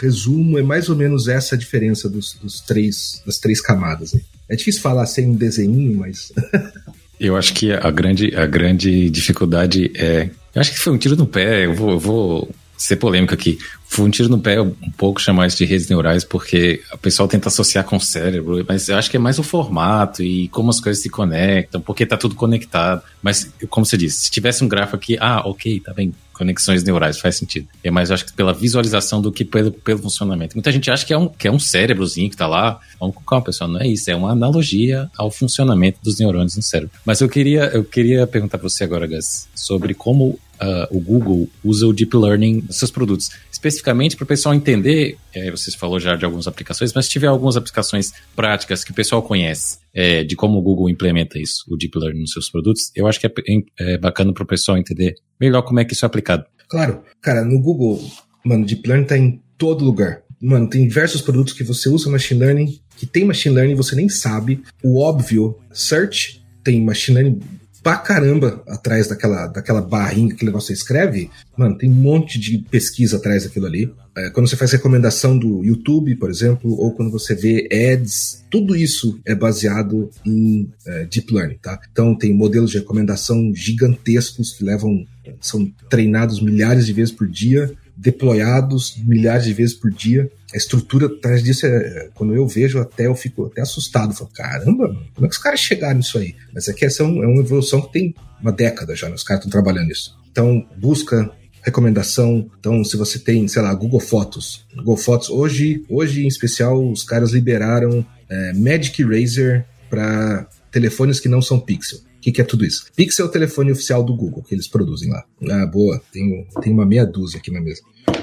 [0.00, 4.14] resumo é mais ou menos essa a diferença dos, dos três, das três camadas.
[4.48, 6.32] É difícil falar sem um desenho, mas.
[7.18, 10.30] eu acho que a grande, a grande dificuldade é.
[10.54, 11.64] Eu acho que foi um tiro no pé.
[11.64, 13.58] Eu vou, eu vou ser polêmico aqui.
[13.86, 17.28] Foi um tiro no pé um pouco chamar isso de redes neurais, porque o pessoal
[17.28, 20.70] tenta associar com o cérebro, mas eu acho que é mais o formato e como
[20.70, 23.02] as coisas se conectam, porque tá tudo conectado.
[23.22, 27.20] Mas, como você disse, se tivesse um gráfico aqui, ah, ok, tá bem, conexões neurais,
[27.20, 27.68] faz sentido.
[27.84, 30.56] É mais, eu acho que pela visualização do que pelo, pelo funcionamento.
[30.56, 32.80] Muita gente acha que é um, que é um cérebrozinho que tá lá.
[32.98, 36.62] Vamos com calma, pessoal, não é isso, é uma analogia ao funcionamento dos neurônios no
[36.62, 36.94] cérebro.
[37.04, 41.48] Mas eu queria, eu queria perguntar para você agora, Gus, sobre como uh, o Google
[41.64, 43.30] usa o Deep Learning nos seus produtos.
[43.50, 47.26] Especificamente para o pessoal entender, é, vocês falou já de algumas aplicações, mas se tiver
[47.26, 51.76] algumas aplicações práticas que o pessoal conhece é, de como o Google implementa isso, o
[51.76, 53.32] Deep Learning nos seus produtos, eu acho que é,
[53.78, 56.44] é bacana para o pessoal entender melhor como é que isso é aplicado.
[56.68, 57.02] Claro.
[57.20, 58.02] Cara, no Google,
[58.44, 60.22] mano, Deep Learning está em todo lugar.
[60.40, 63.94] Mano, tem diversos produtos que você usa machine learning, que tem machine learning e você
[63.94, 64.60] nem sabe.
[64.82, 67.40] O óbvio, search tem machine learning
[67.82, 73.16] pra caramba atrás daquela, daquela barrinha que você escreve, mano, tem um monte de pesquisa
[73.16, 73.92] atrás daquilo ali.
[74.16, 78.76] É, quando você faz recomendação do YouTube, por exemplo, ou quando você vê ads, tudo
[78.76, 81.80] isso é baseado em é, deep learning, tá?
[81.90, 85.06] Então tem modelos de recomendação gigantescos que levam,
[85.40, 91.06] são treinados milhares de vezes por dia, deployados milhares de vezes por dia a estrutura
[91.06, 92.10] atrás disso é.
[92.14, 94.14] Quando eu vejo, até eu fico até assustado.
[94.14, 96.36] Falo, caramba, como é que os caras chegaram nisso aí?
[96.52, 99.14] Mas aqui essa é, é uma evolução que tem uma década já, né?
[99.14, 100.14] os caras estão trabalhando nisso.
[100.30, 101.30] Então, busca
[101.62, 102.50] recomendação.
[102.58, 104.66] Então, se você tem, sei lá, Google Fotos.
[104.76, 111.28] Google Fotos, hoje, hoje em especial, os caras liberaram é, Magic Eraser para telefones que
[111.28, 112.00] não são Pixel.
[112.22, 112.86] Que, que, é tudo isso?
[112.94, 115.24] Pixel é o telefone oficial do Google que eles produzem lá.
[115.50, 116.00] Ah, boa.
[116.12, 117.82] Tem, tem uma meia dúzia aqui na mesa.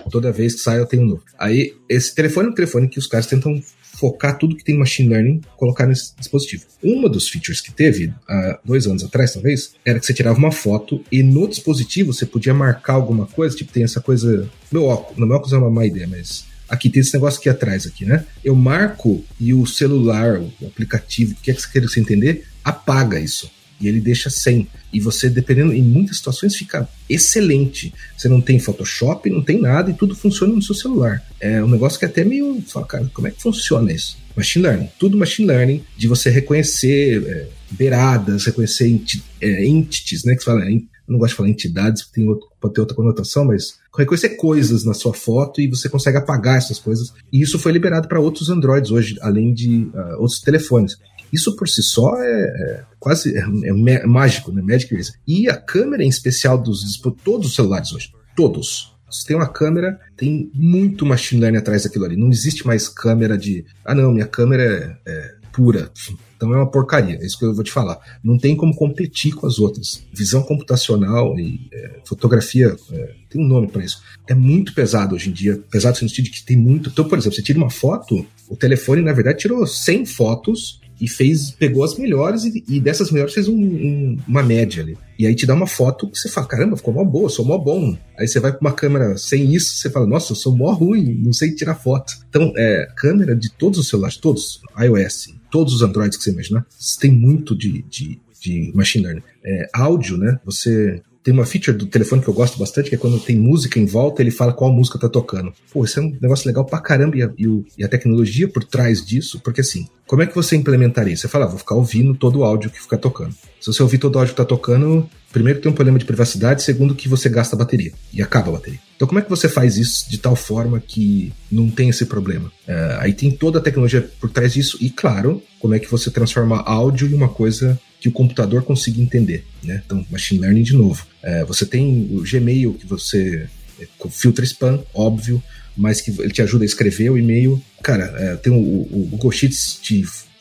[0.10, 1.24] Toda vez que sai eu tenho um novo.
[1.38, 3.62] Aí, esse telefone é um telefone que os caras tentam
[4.00, 6.64] focar tudo que tem machine learning, colocar nesse dispositivo.
[6.82, 10.52] Uma dos features que teve há dois anos atrás, talvez, era que você tirava uma
[10.52, 14.50] foto e no dispositivo você podia marcar alguma coisa, tipo, tem essa coisa.
[14.72, 17.50] Meu óculos, no meu óculos é uma má ideia, mas aqui tem esse negócio aqui
[17.50, 18.26] atrás, aqui, né?
[18.46, 23.20] Eu marco e o celular, o aplicativo, o que é que você quer entender, apaga
[23.20, 24.68] isso e ele deixa sem.
[24.92, 27.94] E você, dependendo, em muitas situações, fica excelente.
[28.18, 31.24] Você não tem Photoshop, não tem nada e tudo funciona no seu celular.
[31.39, 32.62] É um negócio que é até meio.
[32.68, 34.18] Fala, cara, como é que funciona isso?
[34.36, 34.89] Machine learning.
[35.00, 40.36] Tudo machine learning, de você reconhecer é, beiradas, reconhecer enti, é, entities, né?
[40.36, 40.65] Que você fala,
[41.08, 44.94] não gosto de falar entidades, tem outro, pode ter outra conotação, mas reconhecer coisas na
[44.94, 47.12] sua foto e você consegue apagar essas coisas.
[47.34, 50.98] E isso foi liberado para outros Androids hoje, além de uh, outros telefones.
[51.32, 54.62] Isso por si só é, é quase é, é mágico, né?
[54.62, 55.15] Magic Eraser.
[55.28, 58.96] E a câmera em especial dos todos os celulares hoje, todos.
[59.10, 62.15] Se tem uma câmera, tem muito machine learning atrás daquilo ali.
[62.15, 65.92] Não existe mais câmera de, ah não, minha câmera é, é pura.
[66.36, 68.00] Então é uma porcaria, é isso que eu vou te falar.
[68.24, 70.06] Não tem como competir com as outras.
[70.13, 74.02] Visão computacional e é, fotografia, é, tem um nome para isso.
[74.28, 76.89] É muito pesado hoje em dia, pesado no sentido de que tem muito.
[76.89, 81.08] Então, por exemplo, você tira uma foto, o telefone, na verdade, tirou 100 fotos e
[81.08, 84.98] fez, pegou as melhores e, e dessas melhores fez um, um, uma média ali.
[85.18, 87.58] E aí te dá uma foto que você fala, caramba, ficou mó boa, sou mó
[87.58, 87.98] bom.
[88.18, 91.20] Aí você vai com uma câmera sem isso, você fala, nossa, eu sou mó ruim,
[91.24, 92.14] não sei tirar foto.
[92.30, 96.66] Então, é, câmera de todos os celulares, todos, iOS, todos os Androids que você imaginar,
[97.00, 99.24] tem muito de, de, de machine learning.
[99.44, 100.40] É, áudio, né?
[100.46, 103.80] Você tem uma feature do telefone que eu gosto bastante, que é quando tem música
[103.80, 105.54] em volta, ele fala qual música tá tocando.
[105.72, 107.30] Pô, isso é um negócio legal pra caramba e a,
[107.78, 111.15] e, a tecnologia por trás disso, porque assim, como é que você implementaria?
[111.15, 113.36] Você fala, ah, vou ficar ouvindo todo o áudio que fica tocando.
[113.62, 116.63] Se você ouvir todo o áudio que tá tocando, primeiro tem um problema de privacidade,
[116.63, 118.80] segundo que você gasta bateria e acaba a bateria.
[118.96, 122.52] Então como é que você faz isso de tal forma que não tem esse problema?
[122.65, 126.10] É, aí tem toda a tecnologia por trás disso e claro, como é que você
[126.10, 129.82] transforma áudio em uma coisa que o computador consiga entender, né?
[129.86, 131.06] Então machine learning de novo.
[131.22, 133.48] É, você tem o Gmail que você
[133.80, 135.44] é, filtra spam, óbvio,
[135.76, 137.62] mas que ele te ajuda a escrever o e-mail.
[137.84, 139.80] Cara, é, tem o, o, Google Sheets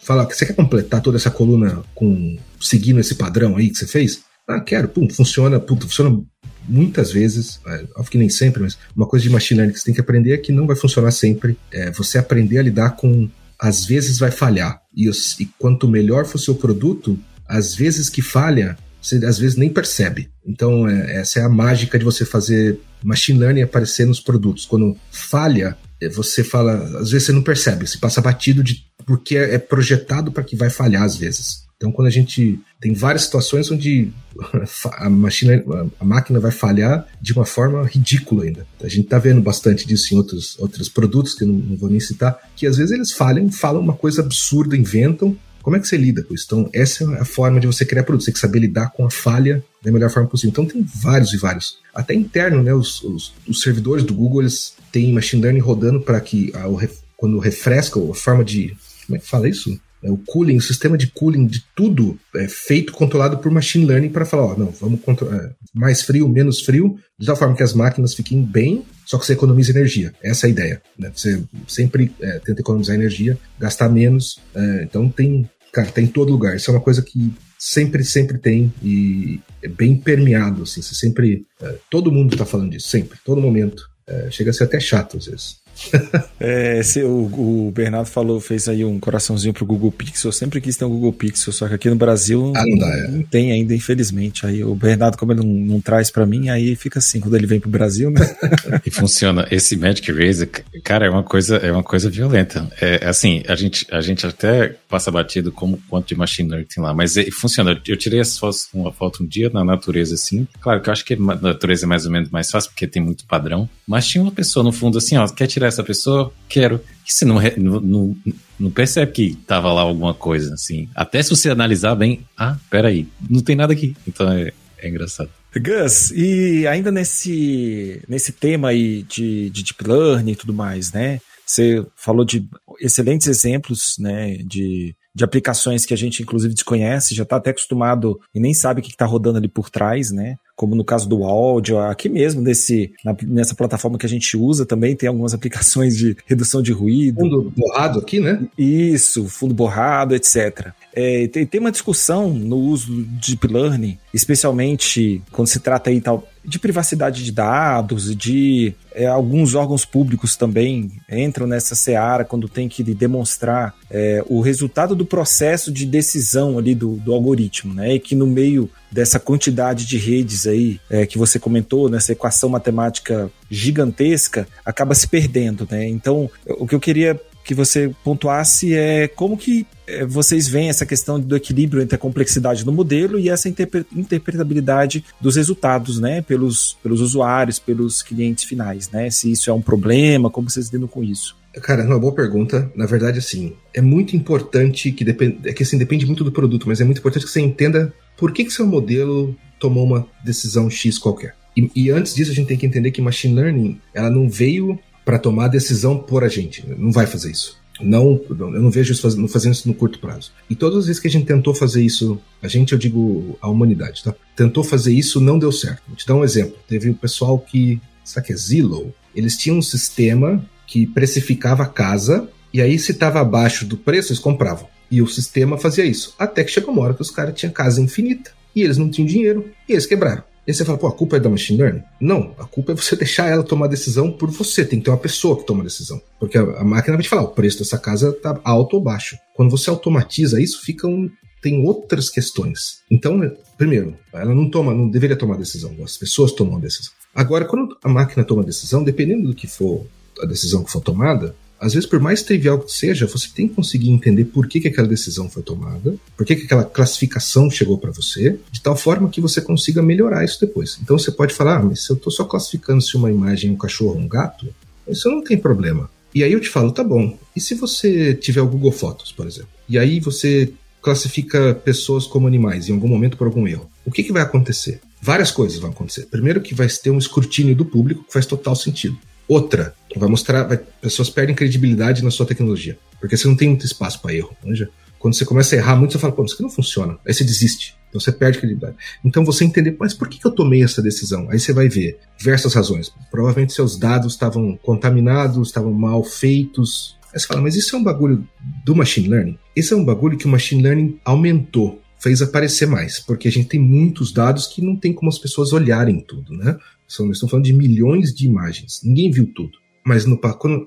[0.02, 3.86] fala que você quer completar toda essa coluna com seguindo esse padrão aí que você
[3.86, 4.22] fez?
[4.46, 6.18] Ah, quero, pum, funciona, pum, funciona
[6.66, 9.86] muitas vezes, é, óbvio que nem sempre, mas uma coisa de machine learning que você
[9.86, 11.58] tem que aprender é que não vai funcionar sempre.
[11.72, 14.80] É você aprender a lidar com às vezes vai falhar.
[14.94, 19.38] E, os, e quanto melhor for o seu produto, às vezes que falha, você às
[19.38, 20.28] vezes nem percebe.
[20.46, 24.66] Então, é, essa é a mágica de você fazer machine learning aparecer nos produtos.
[24.66, 29.36] Quando falha, é, você fala, às vezes você não percebe, você passa batido de porque
[29.36, 31.66] é, é projetado para que vai falhar às vezes.
[31.78, 34.12] Então, quando a gente tem várias situações onde
[34.98, 35.62] a, machine,
[35.98, 38.66] a máquina vai falhar de uma forma ridícula ainda.
[38.82, 41.88] A gente está vendo bastante disso em outros, outros produtos, que eu não, não vou
[41.88, 45.86] nem citar, que às vezes eles falham, falam uma coisa absurda, inventam, Como é que
[45.86, 46.46] você lida com isso?
[46.46, 48.22] Então, essa é a forma de você criar produto.
[48.22, 50.50] Você tem que saber lidar com a falha da melhor forma possível.
[50.50, 51.76] Então, tem vários e vários.
[51.94, 52.72] Até interno, né?
[52.72, 56.80] Os, os, os servidores do Google, eles têm machine learning rodando para que, a, o,
[57.18, 58.74] quando refresca a forma de.
[59.06, 59.78] Como é que fala isso?
[60.02, 64.10] É, o cooling, o sistema de cooling de tudo é feito, controlado por machine learning
[64.10, 67.62] para falar, ó, não, vamos controlar é, mais frio, menos frio, de tal forma que
[67.62, 70.12] as máquinas fiquem bem, só que você economiza energia.
[70.22, 70.82] Essa é a ideia.
[70.98, 71.10] Né?
[71.14, 74.38] Você sempre é, tenta economizar energia, gastar menos.
[74.54, 76.56] É, então tem, cara, tem em todo lugar.
[76.56, 80.82] Isso é uma coisa que sempre, sempre tem e é bem permeado, assim.
[80.82, 83.82] Você sempre, é, todo mundo está falando disso, sempre, todo momento.
[84.30, 85.58] chega a ser até chato às vezes.
[86.40, 90.28] é, se, o, o, Bernardo falou, fez aí um coraçãozinho pro Google Pixel.
[90.28, 92.98] Eu sempre quis ter um Google Pixel, só que aqui no Brasil ah, não, dá,
[92.98, 93.08] é.
[93.08, 94.44] não, tem ainda, infelizmente.
[94.46, 97.46] Aí o Bernardo, como ele não, não traz para mim, aí fica assim quando ele
[97.46, 98.20] vem pro Brasil, né?
[98.84, 99.46] e funciona.
[99.50, 100.50] Esse Magic Razer,
[100.82, 102.68] cara, é uma coisa, é uma coisa violenta.
[102.80, 106.82] É assim, a gente, a gente até passa batido como quanto de machine learning tem
[106.82, 107.80] lá, mas é, funciona.
[107.86, 110.46] Eu tirei as fotos, uma foto um dia na natureza assim.
[110.60, 113.02] Claro que eu acho que a natureza é mais ou menos mais fácil porque tem
[113.02, 116.80] muito padrão, mas tinha uma pessoa no fundo assim, ó, quer tirar essa pessoa, quero.
[117.06, 118.16] E você não, não,
[118.58, 120.88] não percebe que tava lá alguma coisa, assim.
[120.94, 123.96] Até se você analisar bem, ah, peraí, não tem nada aqui.
[124.06, 125.30] Então é, é engraçado.
[125.56, 131.20] Gus, e ainda nesse, nesse tema aí de, de deep learning e tudo mais, né?
[131.44, 132.46] Você falou de
[132.78, 138.20] excelentes exemplos, né, de, de aplicações que a gente inclusive desconhece, já está até acostumado
[138.34, 140.36] e nem sabe o que está rodando ali por trás, né?
[140.58, 144.66] Como no caso do áudio, aqui mesmo nesse, na, nessa plataforma que a gente usa
[144.66, 147.20] também tem algumas aplicações de redução de ruído.
[147.20, 148.44] Fundo borrado aqui, né?
[148.58, 150.72] Isso, fundo borrado, etc.
[150.94, 156.00] É, tem, tem uma discussão no uso do Deep Learning, especialmente quando se trata aí
[156.00, 162.48] tal de privacidade de dados de é, alguns órgãos públicos também entram nessa seara quando
[162.48, 167.94] tem que demonstrar é, o resultado do processo de decisão ali do, do algoritmo, né?
[167.94, 172.48] E que no meio dessa quantidade de redes aí é, que você comentou, nessa equação
[172.48, 175.86] matemática gigantesca, acaba se perdendo, né?
[175.86, 180.84] Então, o que eu queria que você pontuasse é como que é, vocês veem essa
[180.84, 186.76] questão do equilíbrio entre a complexidade do modelo e essa interpretabilidade dos resultados, né, pelos,
[186.82, 189.08] pelos usuários, pelos clientes finais, né?
[189.08, 191.38] Se isso é um problema, como vocês lidam com isso?
[191.62, 192.70] Cara, é uma boa pergunta.
[192.76, 196.68] Na verdade, assim, é muito importante que depende, é que assim depende muito do produto,
[196.68, 200.68] mas é muito importante que você entenda por que que seu modelo tomou uma decisão
[200.68, 201.34] X qualquer.
[201.56, 204.78] E, e antes disso, a gente tem que entender que machine learning, ela não veio
[205.08, 206.62] para tomar a decisão por a gente.
[206.76, 207.56] Não vai fazer isso.
[207.80, 210.32] Não, eu não vejo isso fazendo, isso no curto prazo.
[210.50, 213.48] E todas as vezes que a gente tentou fazer isso, a gente, eu digo a
[213.48, 214.14] humanidade, tá?
[214.36, 215.80] Tentou fazer isso, não deu certo.
[215.88, 216.58] Vou te dar um exemplo.
[216.68, 218.94] Teve o um pessoal que, sabe que é Zillow?
[219.16, 224.12] Eles tinham um sistema que precificava a casa e aí se estava abaixo do preço,
[224.12, 224.68] eles compravam.
[224.90, 226.14] E o sistema fazia isso.
[226.18, 229.06] Até que chegou uma hora que os caras tinham casa infinita e eles não tinham
[229.06, 230.22] dinheiro e eles quebraram.
[230.48, 231.82] E você fala, pô, a culpa é da machine learning?
[232.00, 234.64] Não, a culpa é você deixar ela tomar decisão por você.
[234.64, 236.00] Tem que ter uma pessoa que toma a decisão.
[236.18, 239.18] Porque a, a máquina vai te falar, o preço dessa casa tá alto ou baixo.
[239.34, 241.10] Quando você automatiza isso, fica um,
[241.42, 242.80] tem outras questões.
[242.90, 243.20] Então,
[243.58, 246.94] primeiro, ela não toma, não deveria tomar decisão, as pessoas tomam a decisão.
[247.14, 249.86] Agora, quando a máquina toma a decisão, dependendo do que for
[250.22, 253.54] a decisão que for tomada, às vezes, por mais trivial que seja, você tem que
[253.54, 257.76] conseguir entender por que, que aquela decisão foi tomada, por que, que aquela classificação chegou
[257.76, 260.78] para você, de tal forma que você consiga melhorar isso depois.
[260.82, 263.52] Então você pode falar, ah, mas se eu estou só classificando se uma imagem é
[263.52, 264.46] um cachorro ou um gato,
[264.88, 265.90] isso não tem problema.
[266.14, 269.26] E aí eu te falo, tá bom, e se você tiver o Google Fotos, por
[269.26, 273.90] exemplo, e aí você classifica pessoas como animais em algum momento por algum erro, o
[273.90, 274.80] que, que vai acontecer?
[275.00, 276.06] Várias coisas vão acontecer.
[276.06, 278.98] Primeiro que vai ter um escrutínio do público que faz total sentido.
[279.28, 283.66] Outra, vai mostrar, vai, pessoas perdem credibilidade na sua tecnologia, porque você não tem muito
[283.66, 284.34] espaço para erro.
[284.44, 284.70] Manja?
[284.98, 286.98] Quando você começa a errar muito, você fala, pô, isso aqui não funciona.
[287.06, 287.76] Aí você desiste.
[287.88, 288.76] Então você perde credibilidade.
[289.04, 291.28] Então você entender, mas por que eu tomei essa decisão?
[291.30, 292.92] Aí você vai ver diversas razões.
[293.10, 296.98] Provavelmente seus dados estavam contaminados, estavam mal feitos.
[297.14, 298.26] Aí você fala, mas isso é um bagulho
[298.64, 299.38] do machine learning?
[299.54, 303.48] Esse é um bagulho que o machine learning aumentou fez aparecer mais, porque a gente
[303.48, 306.56] tem muitos dados que não tem como as pessoas olharem tudo, né?
[306.88, 309.58] Nós estamos falando de milhões de imagens, ninguém viu tudo.
[309.84, 310.18] Mas no,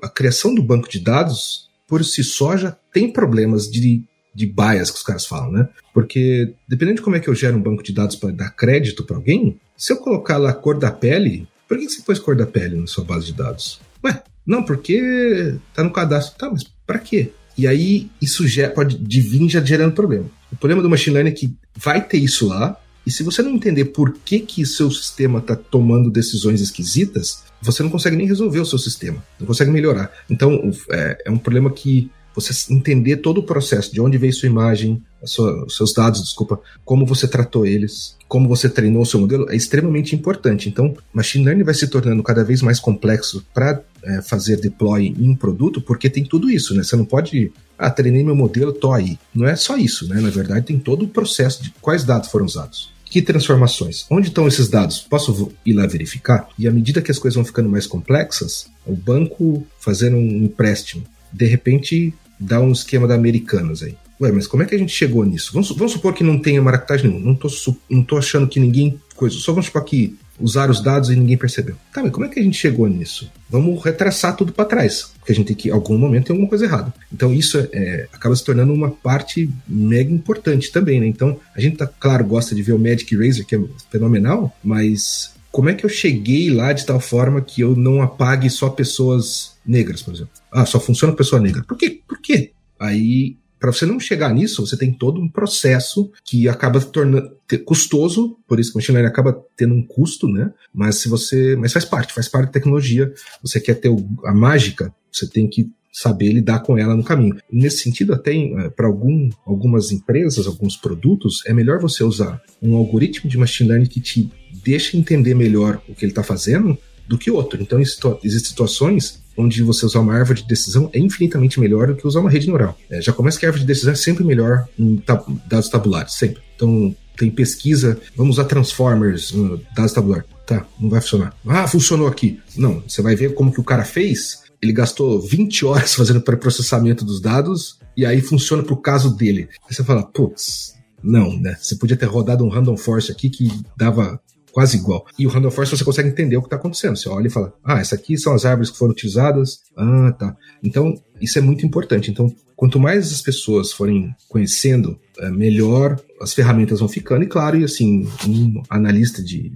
[0.01, 4.89] a criação do banco de dados, por si só, já tem problemas de, de bias
[4.89, 5.69] que os caras falam, né?
[5.93, 9.03] Porque, dependendo de como é que eu gero um banco de dados para dar crédito
[9.03, 12.35] para alguém, se eu colocar lá a cor da pele, por que você pôs cor
[12.35, 13.79] da pele na sua base de dados?
[14.03, 16.37] Ué, não, porque tá no cadastro.
[16.37, 17.31] Tá, mas para quê?
[17.57, 20.25] E aí isso já pode vir já gerando problema.
[20.51, 23.51] O problema do machine learning é que vai ter isso lá, e se você não
[23.51, 28.59] entender por que que seu sistema está tomando decisões esquisitas, você não consegue nem resolver
[28.59, 30.11] o seu sistema, não consegue melhorar.
[30.29, 34.47] Então é, é um problema que você entender todo o processo, de onde veio sua
[34.47, 39.19] imagem, sua, os seus dados, desculpa, como você tratou eles, como você treinou o seu
[39.19, 40.69] modelo, é extremamente importante.
[40.69, 45.29] Então, machine learning vai se tornando cada vez mais complexo para é, fazer deploy em
[45.29, 46.83] um produto, porque tem tudo isso, né?
[46.83, 49.17] Você não pode, ah, treinei meu modelo, tô aí.
[49.33, 50.19] Não é só isso, né?
[50.19, 52.91] Na verdade, tem todo o processo de quais dados foram usados.
[53.05, 54.05] Que transformações?
[54.09, 54.99] Onde estão esses dados?
[54.99, 56.47] Posso ir lá verificar?
[56.57, 61.03] E à medida que as coisas vão ficando mais complexas, o banco fazendo um empréstimo,
[61.31, 63.95] de repente dá um esquema da Americanas aí.
[64.21, 65.51] Ué, mas como é que a gente chegou nisso?
[65.51, 67.19] Vamos, vamos supor que não tenha maracutagem nenhum.
[67.19, 67.49] Não tô,
[67.89, 68.99] não achando que ninguém.
[69.15, 71.75] Coisa, só vamos supor que usaram os dados e ninguém percebeu.
[71.93, 73.31] Tá, mas como é que a gente chegou nisso?
[73.49, 75.11] Vamos retraçar tudo para trás.
[75.19, 76.93] Porque a gente tem que, em algum momento, tem alguma coisa errada.
[77.11, 81.07] Então, isso é, é, acaba se tornando uma parte mega importante também, né?
[81.07, 83.61] Então, a gente, tá, claro, gosta de ver o Magic Eraser, que é
[83.91, 88.49] fenomenal, mas como é que eu cheguei lá de tal forma que eu não apague
[88.49, 90.31] só pessoas negras, por exemplo?
[90.51, 91.63] Ah, só funciona pessoa negra.
[91.63, 91.99] Por quê?
[92.07, 92.51] Por quê?
[92.79, 98.35] Aí, para você não chegar nisso, você tem todo um processo que acaba tornando custoso,
[98.47, 100.51] por isso que o machine learning acaba tendo um custo, né?
[100.73, 103.13] Mas se você, mas faz parte, faz parte da tecnologia.
[103.43, 103.91] Você quer ter
[104.25, 107.37] a mágica, você tem que saber lidar com ela no caminho.
[107.51, 112.75] Nesse sentido, até eh, para algum, algumas empresas, alguns produtos, é melhor você usar um
[112.75, 114.31] algoritmo de machine learning que te
[114.63, 116.75] deixa entender melhor o que ele está fazendo
[117.07, 117.61] do que outro.
[117.61, 122.07] Então, existem situações onde você usar uma árvore de decisão é infinitamente melhor do que
[122.07, 122.77] usar uma rede neural.
[122.89, 126.13] É, já começa que a árvore de decisão é sempre melhor em tab dados tabulares,
[126.13, 126.41] sempre.
[126.55, 130.25] Então, tem pesquisa, vamos usar transformers, uh, dados tabulares.
[130.45, 131.33] Tá, não vai funcionar.
[131.45, 132.39] Ah, funcionou aqui.
[132.57, 134.41] Não, você vai ver como que o cara fez.
[134.61, 139.49] Ele gastou 20 horas fazendo pré-processamento dos dados e aí funciona pro caso dele.
[139.67, 140.73] Aí você fala, putz,
[141.03, 141.57] não, né?
[141.59, 144.19] Você podia ter rodado um random force aqui que dava
[144.51, 145.05] quase igual.
[145.17, 146.95] E o random forest você consegue entender o que está acontecendo.
[146.95, 149.61] Você olha e fala, ah, essas aqui são as árvores que foram utilizadas.
[149.75, 150.35] Ah, tá.
[150.63, 152.11] Então, isso é muito importante.
[152.11, 157.23] Então, quanto mais as pessoas forem conhecendo, é, melhor as ferramentas vão ficando.
[157.23, 159.51] E claro, e assim, um analista de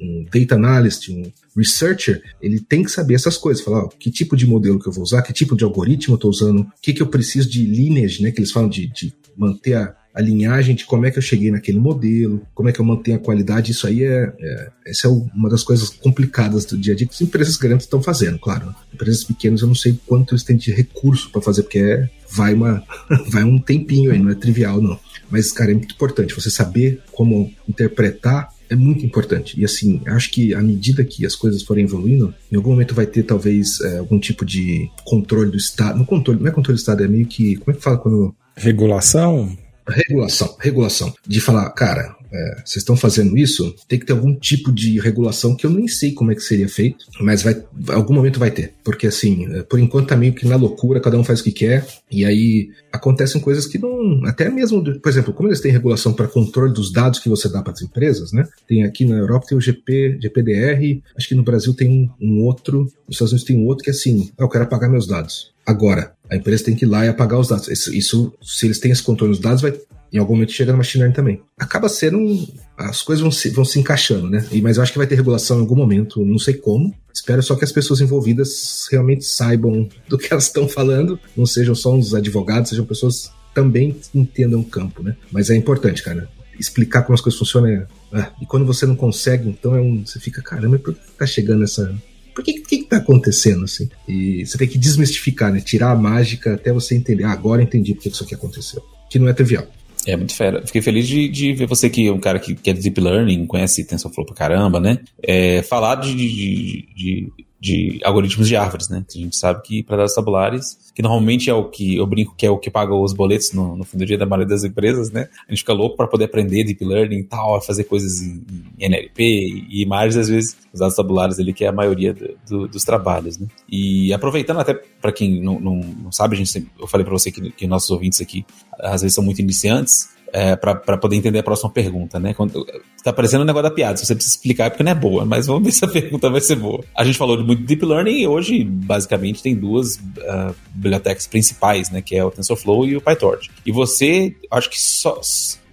[0.00, 3.64] um data analyst, um researcher, ele tem que saber essas coisas.
[3.64, 6.16] Falar, ó, que tipo de modelo que eu vou usar, que tipo de algoritmo eu
[6.16, 8.30] estou usando, o que, que eu preciso de lineage, né?
[8.30, 11.50] Que eles falam de, de manter a a linhagem de como é que eu cheguei
[11.50, 15.10] naquele modelo, como é que eu mantenho a qualidade, isso aí é, é essa é
[15.10, 18.72] uma das coisas complicadas do dia a dia que as empresas grandes estão fazendo, claro.
[18.92, 22.54] Empresas pequenas eu não sei quanto eles têm de recurso para fazer, porque é, vai,
[22.54, 22.84] uma,
[23.28, 24.98] vai um tempinho aí, não é trivial não.
[25.28, 29.60] Mas, cara, é muito importante você saber como interpretar é muito importante.
[29.60, 33.06] E assim, acho que à medida que as coisas forem evoluindo, em algum momento vai
[33.06, 35.98] ter talvez é, algum tipo de controle do Estado.
[35.98, 37.56] Não controle, não é controle do Estado, é meio que.
[37.56, 38.34] Como é que fala quando.
[38.56, 39.56] Regulação?
[39.88, 41.14] Regulação, regulação.
[41.26, 45.54] De falar, cara, é, vocês estão fazendo isso, tem que ter algum tipo de regulação
[45.54, 48.74] que eu nem sei como é que seria feito, mas vai, algum momento vai ter.
[48.82, 51.52] Porque assim, é, por enquanto tá meio que na loucura, cada um faz o que
[51.52, 54.24] quer, e aí acontecem coisas que não.
[54.24, 57.62] Até mesmo, por exemplo, como eles têm regulação para controle dos dados que você dá
[57.62, 58.44] para as empresas, né?
[58.66, 62.80] Tem aqui na Europa tem o GP, GPDR, acho que no Brasil tem um outro,
[63.06, 65.54] nos Estados Unidos tem um outro que é assim, ah, eu quero apagar meus dados.
[65.66, 67.68] Agora, a empresa tem que ir lá e apagar os dados.
[67.68, 69.72] Isso, isso se eles têm esse controle dos dados, vai
[70.14, 71.42] em algum momento chega no machine learning também.
[71.58, 72.46] Acaba sendo um,
[72.78, 74.46] as coisas vão se, vão se encaixando, né?
[74.52, 76.94] E, mas eu acho que vai ter regulação em algum momento, não sei como.
[77.12, 81.74] Espero só que as pessoas envolvidas realmente saibam do que elas estão falando, não sejam
[81.74, 85.16] só uns advogados, sejam pessoas também entendam o campo, né?
[85.32, 86.28] Mas é importante, cara.
[86.60, 90.06] Explicar como as coisas funcionam é, é, e quando você não consegue, então é um,
[90.06, 91.92] você fica, caramba, por que tá chegando essa,
[92.32, 93.88] por que, que tá acontecendo assim?
[94.08, 95.60] E você tem que desmistificar, né?
[95.60, 97.24] Tirar a mágica até você entender.
[97.24, 98.82] Ah, agora entendi por que isso aqui aconteceu.
[99.10, 99.66] Que não é trivial.
[100.06, 100.64] É muito fera.
[100.66, 103.46] Fiquei feliz de, de ver você que é um cara que, que é Deep Learning,
[103.46, 104.98] conhece TensorFlow pra caramba, né?
[105.22, 107.32] É, falar de, de, de,
[107.64, 109.02] de algoritmos de árvores, né?
[109.08, 112.44] A gente sabe que para dados tabulares, que normalmente é o que eu brinco que
[112.44, 115.10] é o que paga os boletos no, no fim do dia da maioria das empresas,
[115.10, 115.28] né?
[115.48, 118.44] A gente fica louco para poder aprender deep learning e tal, fazer coisas em,
[118.78, 119.22] em NLP
[119.70, 122.84] e imagens, às vezes, os dados tabulares ali, que é a maioria do, do, dos
[122.84, 123.46] trabalhos, né?
[123.66, 127.32] E aproveitando até para quem não, não, não, sabe, a gente, eu falei para você
[127.32, 128.44] que, que nossos ouvintes aqui
[128.78, 132.34] às vezes são muito iniciantes, é, para poder entender a próxima pergunta, né?
[132.34, 132.66] Quando,
[133.02, 135.24] tá parecendo um negócio da piada, se você precisa explicar é porque não é boa,
[135.24, 136.84] mas vamos ver se a pergunta vai ser boa.
[136.96, 141.90] A gente falou de muito Deep Learning e hoje, basicamente, tem duas uh, bibliotecas principais,
[141.90, 142.02] né?
[142.02, 143.50] Que é o TensorFlow e o PyTorch.
[143.64, 145.20] E você, acho que só...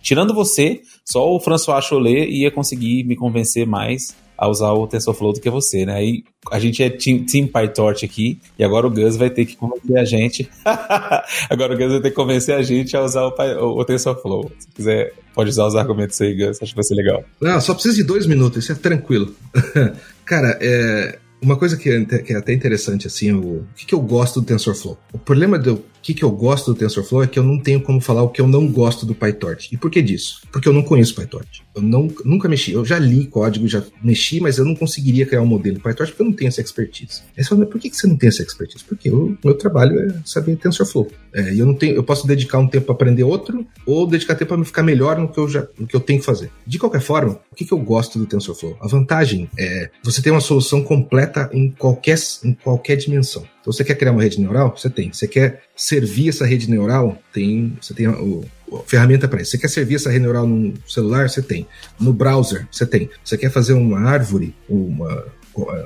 [0.02, 5.33] Tirando você, só o François Cholet ia conseguir me convencer mais a usar o TensorFlow
[5.33, 5.93] do que você, né?
[5.93, 9.55] Aí a gente é Team, team PyTorch aqui e agora o Gus vai ter que
[9.55, 10.49] convencer a gente.
[11.47, 14.51] agora o Gus vai ter que convencer a gente a usar o, o, o TensorFlow.
[14.57, 16.59] Se quiser, pode usar os argumentos aí, Gus.
[16.59, 17.23] Acho que vai ser legal.
[17.39, 19.31] Não, só precisa de dois minutos, isso é tranquilo.
[20.25, 23.93] Cara, é, uma coisa que é, que é, até interessante, assim, o, o que, que,
[23.93, 24.97] eu gosto do TensorFlow?
[25.13, 27.82] O problema de eu que, que eu gosto do TensorFlow é que eu não tenho
[27.82, 29.70] como falar o que eu não gosto do PyTorch.
[29.72, 30.41] E por que disso?
[30.52, 31.64] Porque eu não conheço PyTorch.
[31.76, 32.72] Eu não, nunca mexi.
[32.74, 36.12] Eu já li código, já mexi, mas eu não conseguiria criar um modelo de PyTorch
[36.12, 37.22] porque eu não tenho essa expertise.
[37.38, 38.84] Aí você fala, por que, que você não tem essa expertise?
[38.84, 41.10] Porque o meu trabalho é saber TensorFlow.
[41.34, 44.36] É, e eu não tenho, eu posso dedicar um tempo para aprender outro, ou dedicar
[44.36, 46.52] tempo para ficar melhor no que eu já, no que eu tenho que fazer.
[46.66, 48.78] De qualquer forma, o que, que eu gosto do TensorFlow?
[48.82, 53.45] A vantagem é você ter uma solução completa em qualquer, em qualquer dimensão.
[53.62, 54.76] Então, você quer criar uma rede neural?
[54.76, 55.14] Você tem.
[55.14, 57.22] Você quer servir essa rede neural?
[57.32, 57.78] Tem.
[57.80, 58.43] Você tem o,
[58.74, 59.51] a ferramenta para isso.
[59.51, 61.30] Você quer servir essa rede neural no celular?
[61.30, 61.68] Você tem.
[61.99, 62.68] No browser?
[62.72, 63.09] Você tem.
[63.24, 65.26] Você quer fazer uma árvore, uma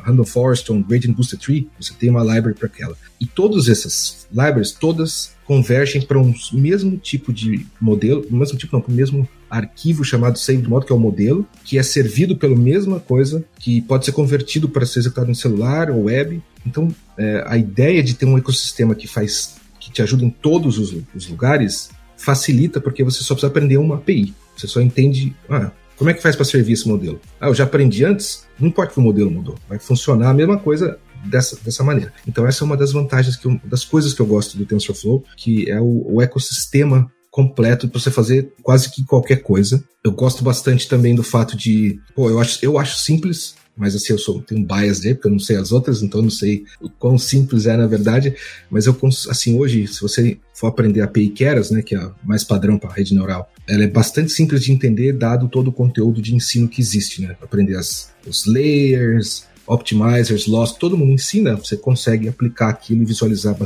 [0.04, 1.68] Random Forest um Gradient Booster Tree?
[1.80, 2.96] Você tem uma library para aquela.
[3.20, 8.82] E todas essas libraries, todas convergem para um mesmo tipo de modelo, mesmo tipo não,
[8.82, 12.56] para o mesmo arquivo chamado saved model, que é o modelo, que é servido pela
[12.56, 16.42] mesma coisa, que pode ser convertido para ser executado no celular ou web.
[16.66, 20.80] Então, é, a ideia de ter um ecossistema que faz, que te ajuda em todos
[20.80, 24.34] os, os lugares, facilita porque você só precisa aprender uma API.
[24.58, 27.20] Você só entende, ah, como é que faz para servir esse modelo?
[27.40, 30.58] Ah, eu já aprendi antes, não importa que o modelo mudou, vai funcionar a mesma
[30.58, 32.14] coisa dessa, dessa maneira.
[32.28, 35.24] Então essa é uma das vantagens, que eu, das coisas que eu gosto do TensorFlow,
[35.38, 39.84] que é o, o ecossistema completo para você fazer quase que qualquer coisa.
[40.04, 44.14] Eu gosto bastante também do fato de, pô, eu acho, eu acho simples, mas assim,
[44.14, 46.30] eu sou, tenho um bias dele, porque eu não sei as outras, então eu não
[46.30, 48.36] sei o quão simples é na verdade,
[48.70, 48.98] mas eu,
[49.30, 52.78] assim, hoje, se você for aprender a API Keras, né, que é a mais padrão
[52.78, 56.34] para a rede neural, ela é bastante simples de entender, dado todo o conteúdo de
[56.34, 62.28] ensino que existe, né, aprender as, os layers, optimizers, loss, todo mundo ensina, você consegue
[62.28, 63.58] aplicar aquilo e visualizar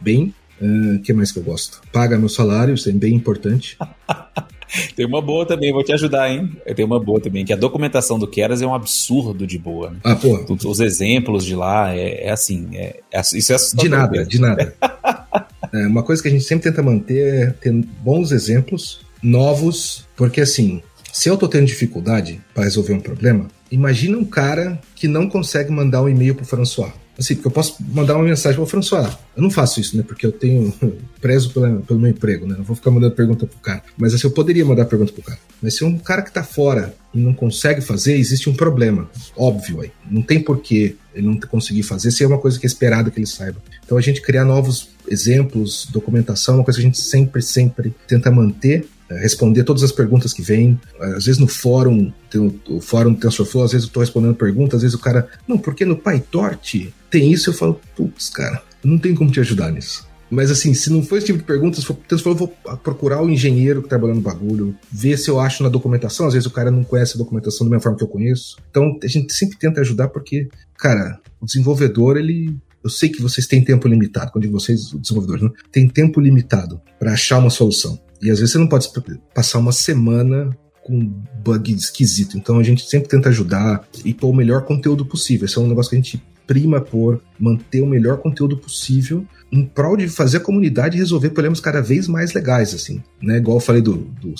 [0.00, 0.32] bem.
[0.60, 1.80] O uh, ah, que mais que eu gosto?
[1.92, 3.76] Paga meu salário, isso é bem importante.
[4.94, 6.50] Tem uma boa também, vou te ajudar, hein?
[6.76, 9.90] Tem uma boa também, que a documentação do Keras é um absurdo de boa.
[9.90, 9.96] Né?
[10.04, 10.44] Ah, porra.
[10.66, 13.56] Os exemplos de lá é, é assim, é, é, isso é.
[13.74, 14.28] De nada, mesmo.
[14.28, 14.74] de nada.
[15.72, 20.42] é, uma coisa que a gente sempre tenta manter é ter bons exemplos, novos, porque
[20.42, 20.82] assim,
[21.12, 25.70] se eu tô tendo dificuldade para resolver um problema, imagina um cara que não consegue
[25.70, 26.92] mandar um e-mail pro François.
[27.18, 29.18] Assim, porque eu posso mandar uma mensagem pro François.
[29.36, 30.04] Eu não faço isso, né?
[30.06, 30.72] Porque eu tenho
[31.20, 32.54] preso pela, pelo meu emprego, né?
[32.56, 33.82] Não vou ficar mandando pergunta pro cara.
[33.96, 35.38] Mas assim, eu poderia mandar pergunta pro cara.
[35.60, 39.10] Mas se um cara que tá fora e não consegue fazer, existe um problema.
[39.36, 39.90] Óbvio aí.
[40.08, 43.18] Não tem porquê ele não conseguir fazer se é uma coisa que é esperada que
[43.18, 43.60] ele saiba.
[43.84, 48.30] Então a gente criar novos exemplos, documentação, uma coisa que a gente sempre, sempre tenta
[48.30, 48.86] manter
[49.16, 50.78] responder todas as perguntas que vêm.
[51.00, 54.76] Às vezes no fórum, tem o, fórum do TensorFlow, às vezes eu estou respondendo perguntas,
[54.76, 58.98] às vezes o cara, não, porque no PyTorch tem isso, eu falo, putz, cara, não
[58.98, 60.08] tem como te ajudar nisso.
[60.30, 62.48] Mas assim, se não for esse tipo de perguntas, for, eu vou
[62.82, 66.26] procurar o engenheiro que trabalha no bagulho, ver se eu acho na documentação.
[66.26, 68.56] Às vezes o cara não conhece a documentação da mesma forma que eu conheço.
[68.70, 72.54] Então a gente sempre tenta ajudar porque, cara, o desenvolvedor, ele.
[72.84, 76.80] Eu sei que vocês têm tempo limitado, quando vocês, o desenvolvedor, não, tem tempo limitado
[76.98, 77.98] para achar uma solução.
[78.20, 78.88] E às vezes você não pode
[79.34, 82.36] passar uma semana com um bug esquisito.
[82.36, 85.44] Então a gente sempre tenta ajudar e pôr o melhor conteúdo possível.
[85.44, 89.64] Esse é um negócio que a gente prima por manter o melhor conteúdo possível em
[89.64, 93.36] prol de fazer a comunidade resolver problemas cada vez mais legais, assim, né?
[93.38, 94.34] Igual eu falei do, do,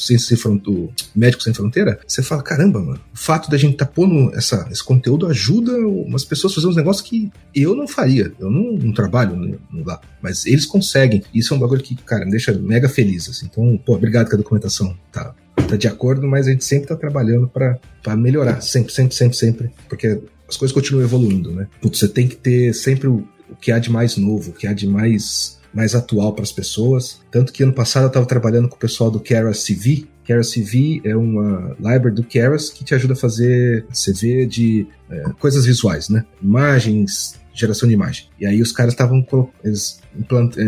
[0.63, 4.69] do Médico Sem Fronteira, você fala, caramba, mano, o fato da gente tá pondo essa,
[4.71, 8.73] esse conteúdo ajuda umas pessoas a fazer uns negócios que eu não faria, eu não,
[8.73, 11.23] não trabalho lá, mas eles conseguem.
[11.33, 13.47] Isso é um bagulho que, cara, me deixa mega feliz, assim.
[13.51, 15.35] Então, pô, obrigado que a documentação tá
[15.67, 19.71] tá de acordo, mas a gente sempre tá trabalhando para melhorar, sempre, sempre, sempre, sempre,
[19.89, 21.69] porque as coisas continuam evoluindo, né?
[21.81, 23.27] Putz, você tem que ter sempre o,
[23.61, 27.21] que há de mais novo, o que há de mais, mais atual para as pessoas.
[27.31, 30.07] Tanto que ano passado eu estava trabalhando com o pessoal do Keras CV.
[30.25, 35.31] Keras CV é uma library do Keras que te ajuda a fazer CV de é,
[35.39, 36.25] coisas visuais, né?
[36.43, 38.27] Imagens, geração de imagem.
[38.39, 39.27] E aí os caras estavam
[39.65, 40.01] eles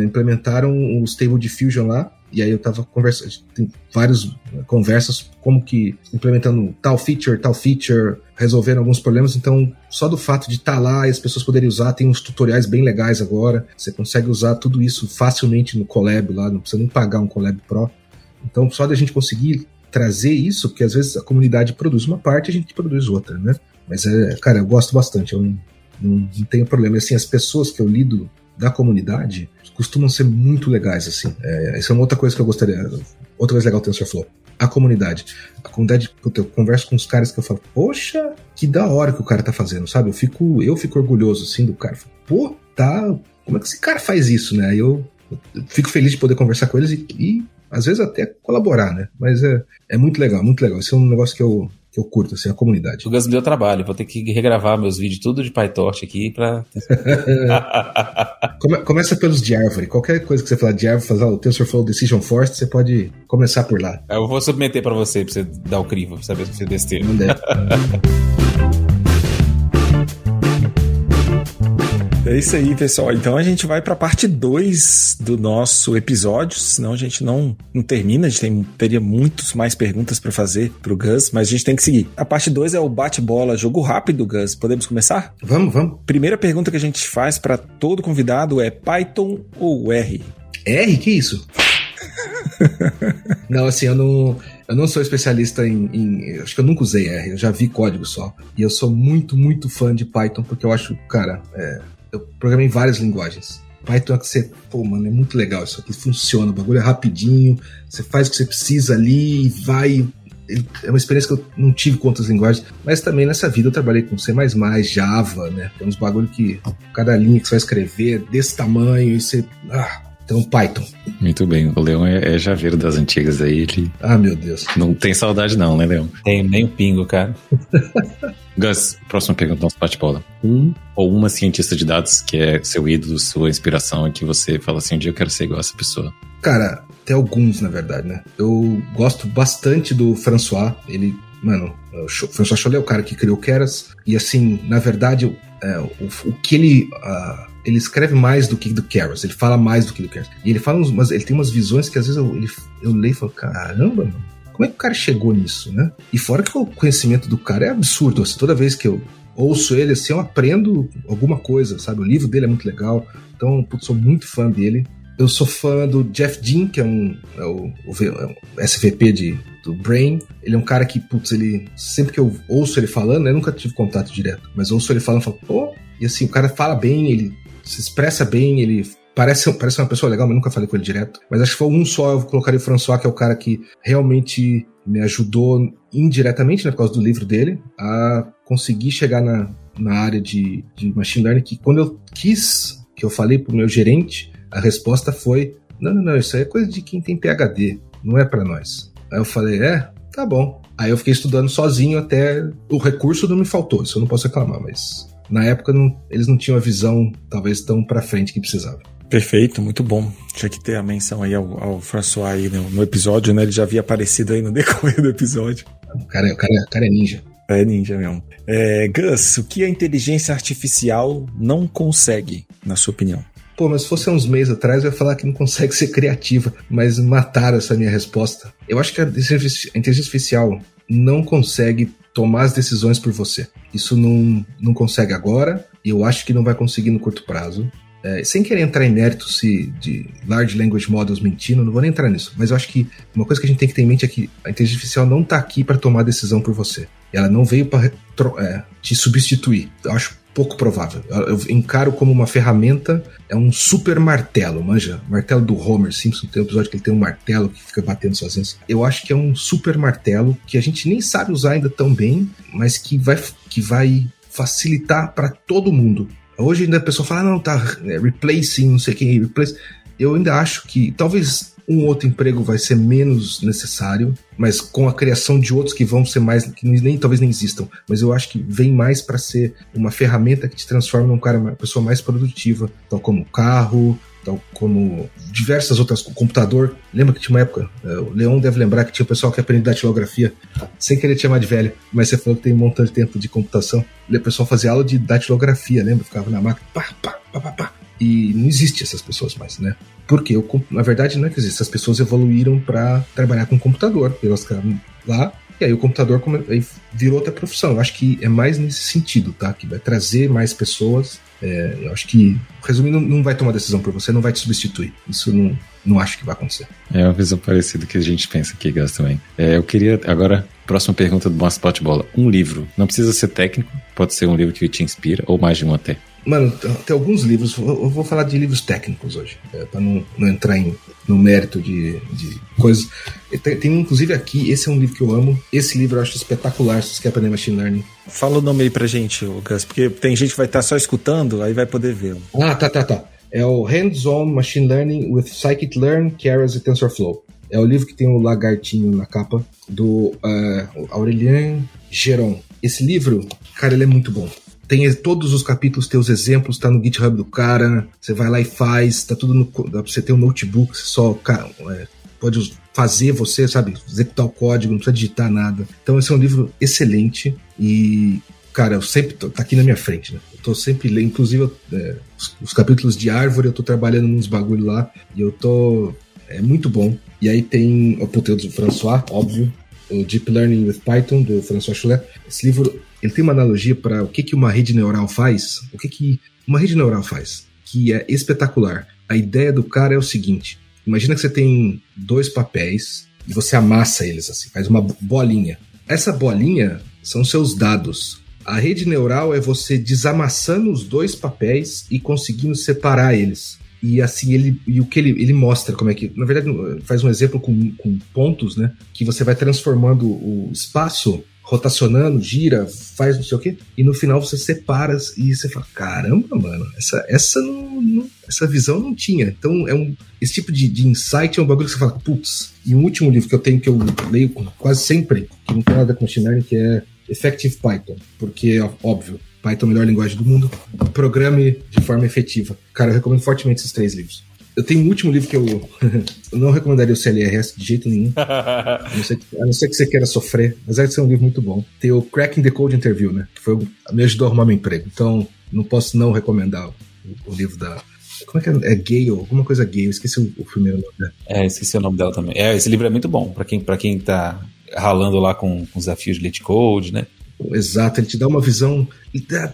[0.04, 5.62] implementaram o Stable Diffusion lá e aí eu tava conversando, tem várias né, conversas como
[5.62, 9.36] que implementando tal feature, tal feature, resolvendo alguns problemas.
[9.36, 12.22] Então, só do fato de estar tá lá e as pessoas poderem usar, tem uns
[12.22, 13.66] tutoriais bem legais agora.
[13.76, 17.60] Você consegue usar tudo isso facilmente no Colab lá, não precisa nem pagar um Colab
[17.68, 17.90] Pro.
[18.42, 22.48] Então, só da gente conseguir trazer isso, porque às vezes a comunidade produz uma parte
[22.48, 23.54] e a gente produz outra, né?
[23.86, 25.58] Mas é, cara, eu gosto bastante, eu não,
[26.00, 26.96] não, não tenho problema.
[26.96, 31.34] Assim, as pessoas que eu lido da comunidade costumam ser muito legais, assim.
[31.42, 32.78] É, essa é uma outra coisa que eu gostaria.
[33.36, 34.26] Outra coisa legal do TensorFlow.
[34.60, 35.24] A comunidade.
[35.64, 39.10] A comunidade, puta, eu converso com os caras que eu falo, poxa, que da hora
[39.10, 40.10] que o cara tá fazendo, sabe?
[40.10, 41.96] Eu fico, eu fico orgulhoso, assim, do cara.
[42.26, 43.00] Pô, tá.
[43.46, 44.76] Como é que esse cara faz isso, né?
[44.76, 45.02] Eu,
[45.54, 49.08] eu fico feliz de poder conversar com eles e, e às vezes até colaborar, né?
[49.18, 50.78] Mas é, é muito legal, muito legal.
[50.78, 53.06] Isso é um negócio que eu, eu curto, assim, a comunidade.
[53.06, 56.30] O Gus me deu trabalho, vou ter que regravar meus vídeos tudo de PyTorch aqui
[56.30, 56.64] pra.
[58.60, 59.86] Come, começa pelos de árvore.
[59.86, 63.64] Qualquer coisa que você falar de árvore, fazer o TensorFlow Decision Force, você pode começar
[63.64, 64.02] por lá.
[64.08, 67.04] Eu vou submeter pra você, pra você dar o crivo, pra saber se você besteira.
[67.04, 67.36] Não der.
[72.30, 73.12] É isso aí, pessoal.
[73.12, 77.56] Então a gente vai para a parte 2 do nosso episódio, senão a gente não,
[77.74, 78.28] não termina.
[78.28, 81.74] A gente tem, teria muitas mais perguntas para fazer pro Gus, mas a gente tem
[81.74, 82.08] que seguir.
[82.16, 84.54] A parte 2 é o bate-bola, jogo rápido, Gus.
[84.54, 85.34] Podemos começar?
[85.42, 85.98] Vamos, vamos.
[86.06, 90.22] Primeira pergunta que a gente faz para todo convidado é Python ou R?
[90.64, 90.96] R?
[90.98, 91.44] Que isso?
[93.50, 94.38] não, assim, eu não.
[94.68, 97.66] Eu não sou especialista em, em, Acho que eu nunca usei R, eu já vi
[97.66, 98.32] código só.
[98.56, 101.80] E eu sou muito, muito fã de Python, porque eu acho, cara, é,
[102.12, 103.60] eu programei várias linguagens.
[103.84, 106.82] Python é que você, pô, mano, é muito legal isso aqui, funciona, o bagulho é
[106.82, 107.58] rapidinho,
[107.88, 110.06] você faz o que você precisa ali e vai.
[110.82, 113.72] É uma experiência que eu não tive com outras linguagens, mas também nessa vida eu
[113.72, 114.34] trabalhei com C,
[114.82, 115.70] Java, né?
[115.78, 116.60] Tem uns bagulho que
[116.92, 119.44] cada linha que você vai escrever é desse tamanho e você.
[119.70, 120.84] Ah, então, Python.
[121.20, 121.72] Muito bem.
[121.74, 123.60] O Leão é, é javeiro das antigas aí.
[123.60, 124.66] Ele ah, meu Deus.
[124.76, 126.08] Não tem saudade, não, né, Leão?
[126.24, 127.34] Tem nem um pingo, cara.
[128.60, 130.22] Gus, próxima pergunta, nosso bate-bola.
[130.44, 134.58] Um ou uma cientista de dados que é seu ídolo, sua inspiração, e que você
[134.58, 136.12] fala assim: um dia eu quero ser igual essa pessoa?
[136.42, 138.22] Cara, tem alguns, na verdade, né?
[138.36, 140.74] Eu gosto bastante do François.
[140.86, 143.96] Ele, mano, o François Cholet é o cara que criou Keras.
[144.06, 145.90] E assim, na verdade, é, o,
[146.26, 146.90] o, que ele.
[147.02, 150.30] Uh, ele escreve mais do que do Keras, ele fala mais do que do Keras.
[150.42, 152.48] E ele fala uns, ele tem umas visões que às vezes eu, ele,
[152.82, 154.14] eu leio e falo, caramba, mano,
[154.60, 155.90] como é que o cara chegou nisso, né?
[156.12, 159.00] E fora que o conhecimento do cara é absurdo, assim, toda vez que eu
[159.34, 162.02] ouço ele, assim, eu aprendo alguma coisa, sabe?
[162.02, 164.86] O livro dele é muito legal, então, putz, sou muito fã dele.
[165.18, 169.38] Eu sou fã do Jeff Dean, que é um, é o, é o SVP de,
[169.64, 170.18] do Brain.
[170.42, 171.66] Ele é um cara que, putz, ele.
[171.74, 175.00] Sempre que eu ouço ele falando, né, eu nunca tive contato direto, mas ouço ele
[175.00, 175.74] falando falo, pô.
[175.98, 177.32] E assim, o cara fala bem, ele
[177.64, 181.20] se expressa bem, ele parece, parece uma pessoa legal, mas nunca falei com ele direto.
[181.30, 183.60] Mas acho que foi um só, eu colocaria o François, que é o cara que
[183.82, 189.48] realmente me ajudou indiretamente, né, por causa do livro dele, a conseguir chegar na,
[189.78, 193.68] na área de, de machine learning, que quando eu quis, que eu falei pro meu
[193.68, 197.80] gerente, a resposta foi: não, não, não, isso aí é coisa de quem tem PhD,
[198.02, 198.92] não é para nós.
[199.12, 200.60] Aí eu falei: é, tá bom.
[200.76, 204.26] Aí eu fiquei estudando sozinho até o recurso não me faltou, isso eu não posso
[204.26, 208.40] reclamar, mas na época não, eles não tinham a visão talvez tão para frente que
[208.40, 208.80] precisava.
[209.10, 210.10] Perfeito, muito bom.
[210.32, 213.42] Tinha que ter a menção aí ao, ao François aí no, no, episódio, né?
[213.42, 215.66] Ele já havia aparecido aí no decorrer do episódio.
[215.92, 217.20] O cara, o cara, o cara é ninja.
[217.48, 218.22] É ninja mesmo.
[218.46, 223.24] É, Gus, o que a inteligência artificial não consegue, na sua opinião?
[223.56, 226.54] Pô, mas se fosse uns meses atrás, eu ia falar que não consegue ser criativa,
[226.70, 228.54] mas mataram essa minha resposta.
[228.68, 233.48] Eu acho que a inteligência artificial não consegue tomar as decisões por você.
[233.74, 237.70] Isso não, não consegue agora, e eu acho que não vai conseguir no curto prazo.
[238.02, 241.90] É, sem querer entrar em mérito se de large language models mentindo, não vou nem
[241.90, 243.86] entrar nisso, mas eu acho que uma coisa que a gente tem que ter em
[243.86, 246.88] mente é que a inteligência artificial não está aqui para tomar decisão por você.
[247.12, 247.92] Ela não veio para
[248.38, 249.70] é, te substituir.
[249.84, 251.02] Eu acho pouco provável.
[251.08, 255.00] Eu encaro como uma ferramenta, é um super martelo, manja?
[255.08, 258.16] Martelo do Homer Simpson, tem um episódio que ele tem um martelo que fica batendo
[258.16, 258.46] sozinho.
[258.68, 261.92] Eu acho que é um super martelo que a gente nem sabe usar ainda tão
[261.92, 266.08] bem, mas que vai, que vai facilitar para todo mundo.
[266.40, 269.56] Hoje ainda a pessoa fala, ah, não, tá é, replacing, não sei quem, replace.
[269.98, 274.92] Eu ainda acho que talvez um outro emprego vai ser menos necessário, mas com a
[274.92, 277.68] criação de outros que vão ser mais, que nem talvez nem existam.
[277.88, 281.38] Mas eu acho que vem mais para ser uma ferramenta que te transforma num cara,
[281.38, 286.76] uma pessoa mais produtiva, tal como carro, tal como diversas outras, computador.
[286.92, 289.40] Lembra que tinha uma época, é, o Leão deve lembrar que tinha o pessoal que
[289.40, 290.32] aprendia datilografia,
[290.78, 293.18] sem querer te chamar de velho, mas você falou que tem um montão de tempo
[293.18, 293.84] de computação.
[294.08, 296.04] O pessoal fazia aula de datilografia, lembra?
[296.04, 297.72] Ficava na máquina, pá, pá, pá, pá, pá.
[298.00, 299.76] E não existe essas pessoas mais, né?
[300.06, 301.56] Porque, eu, na verdade, não é que existe.
[301.56, 304.16] Essas pessoas evoluíram para trabalhar com computador.
[304.24, 306.22] Elas ficaram lá e aí o computador
[306.92, 307.72] virou outra profissão.
[307.72, 309.52] Eu acho que é mais nesse sentido, tá?
[309.52, 311.20] Que vai trazer mais pessoas.
[311.42, 314.92] É, eu acho que, resumindo, não vai tomar decisão por você, não vai te substituir.
[315.08, 316.66] Isso não, não acho que vai acontecer.
[316.92, 319.20] É uma visão parecida que a gente pensa aqui, Gas, também.
[319.38, 322.04] É, eu queria, agora, próxima pergunta do nosso bate-bola.
[322.16, 322.68] Um livro.
[322.76, 325.74] Não precisa ser técnico, pode ser um livro que te inspira, ou mais de um
[325.74, 325.96] até.
[326.24, 326.52] Mano,
[326.86, 330.58] tem alguns livros, eu vou falar de livros técnicos hoje, é, para não, não entrar
[330.58, 330.74] em,
[331.08, 332.88] no mérito de, de coisas.
[333.42, 335.40] Tem, tem, inclusive aqui, esse é um livro que eu amo.
[335.52, 337.84] Esse livro eu acho espetacular se você quer aprender Machine Learning.
[338.06, 340.76] Fala o nome aí pra gente, Gus, porque tem gente que vai estar tá só
[340.76, 342.16] escutando, aí vai poder ver.
[342.34, 343.04] Ah, tá, tá, tá.
[343.32, 347.24] É o Hands-on Machine Learning with Scikit-Learn, Keras e TensorFlow.
[347.48, 352.40] É o livro que tem o lagartinho na capa do uh, Aurélien Geron.
[352.62, 354.28] Esse livro, cara, ele é muito bom.
[354.70, 357.88] Tem todos os capítulos, tem os exemplos, tá no GitHub do cara.
[358.00, 359.44] Você vai lá e faz, tá tudo no.
[359.68, 361.18] Dá você ter um notebook, você só
[361.70, 361.88] é,
[362.20, 365.66] pode fazer você, sabe, executar o código, não precisa digitar nada.
[365.82, 368.20] Então, esse é um livro excelente e,
[368.52, 370.20] cara, eu sempre tô, tá aqui na minha frente, né?
[370.32, 374.28] Eu tô sempre lendo, inclusive é, os, os, capítulos de árvore, eu tô trabalhando nos
[374.28, 375.92] bagulho lá e eu tô.
[376.28, 376.96] É muito bom.
[377.20, 379.52] E aí tem o conteúdo do François, óbvio,
[379.90, 382.04] o Deep Learning with Python, do François Schuller.
[382.28, 385.78] Esse livro ele tem uma analogia para o que, que uma rede neural faz, o
[385.78, 388.86] que, que uma rede neural faz, que é espetacular.
[389.08, 393.56] A ideia do cara é o seguinte: imagina que você tem dois papéis e você
[393.56, 395.58] amassa eles assim, faz uma bolinha.
[395.86, 398.20] Essa bolinha são seus dados.
[398.44, 403.58] A rede neural é você desamassando os dois papéis e conseguindo separar eles.
[403.82, 406.12] E assim, ele e o que ele, ele mostra como é que.
[406.14, 406.50] Na verdade,
[406.82, 408.72] faz um exemplo com, com pontos, né?
[408.92, 413.92] Que você vai transformando o espaço rotacionando, gira, faz não sei o quê, e no
[413.92, 418.94] final você separa e você fala: caramba, mano, essa, essa, não, não, essa visão não
[418.94, 419.26] tinha.
[419.26, 422.52] Então, é um, esse tipo de, de insight é um bagulho que você fala: putz.
[422.64, 423.76] E um último livro que eu tenho, que eu
[424.12, 424.28] leio
[424.58, 429.66] quase sempre, que não tem nada com learning, que é Effective Python, porque, óbvio, Python
[429.66, 430.48] é a melhor linguagem do mundo,
[430.92, 432.56] programe de forma efetiva.
[432.72, 434.22] Cara, eu recomendo fortemente esses três livros.
[434.60, 435.68] Eu tenho um último livro que eu, eu
[436.38, 438.12] não recomendaria o CLRS de jeito nenhum.
[438.14, 441.22] a, não ser, a não ser que você queira sofrer, mas é ser um livro
[441.22, 441.64] muito bom.
[441.80, 443.26] Tem o Cracking the Code Interview, né?
[443.34, 443.58] Que foi,
[443.90, 444.86] me ajudou a arrumar meu emprego.
[444.92, 446.74] Então, não posso não recomendar o,
[447.26, 447.82] o livro da,
[448.26, 448.72] como é que é?
[448.72, 451.12] É Gale, alguma coisa Gale, esqueci o, o, primeiro nome dela.
[451.26, 452.34] É, esqueci o nome dela também.
[452.36, 454.44] É, esse livro é muito bom para quem, pra quem tá
[454.74, 457.06] ralando lá com, com os desafios de Late Code, né?
[457.52, 458.86] Exato, ele te dá uma visão.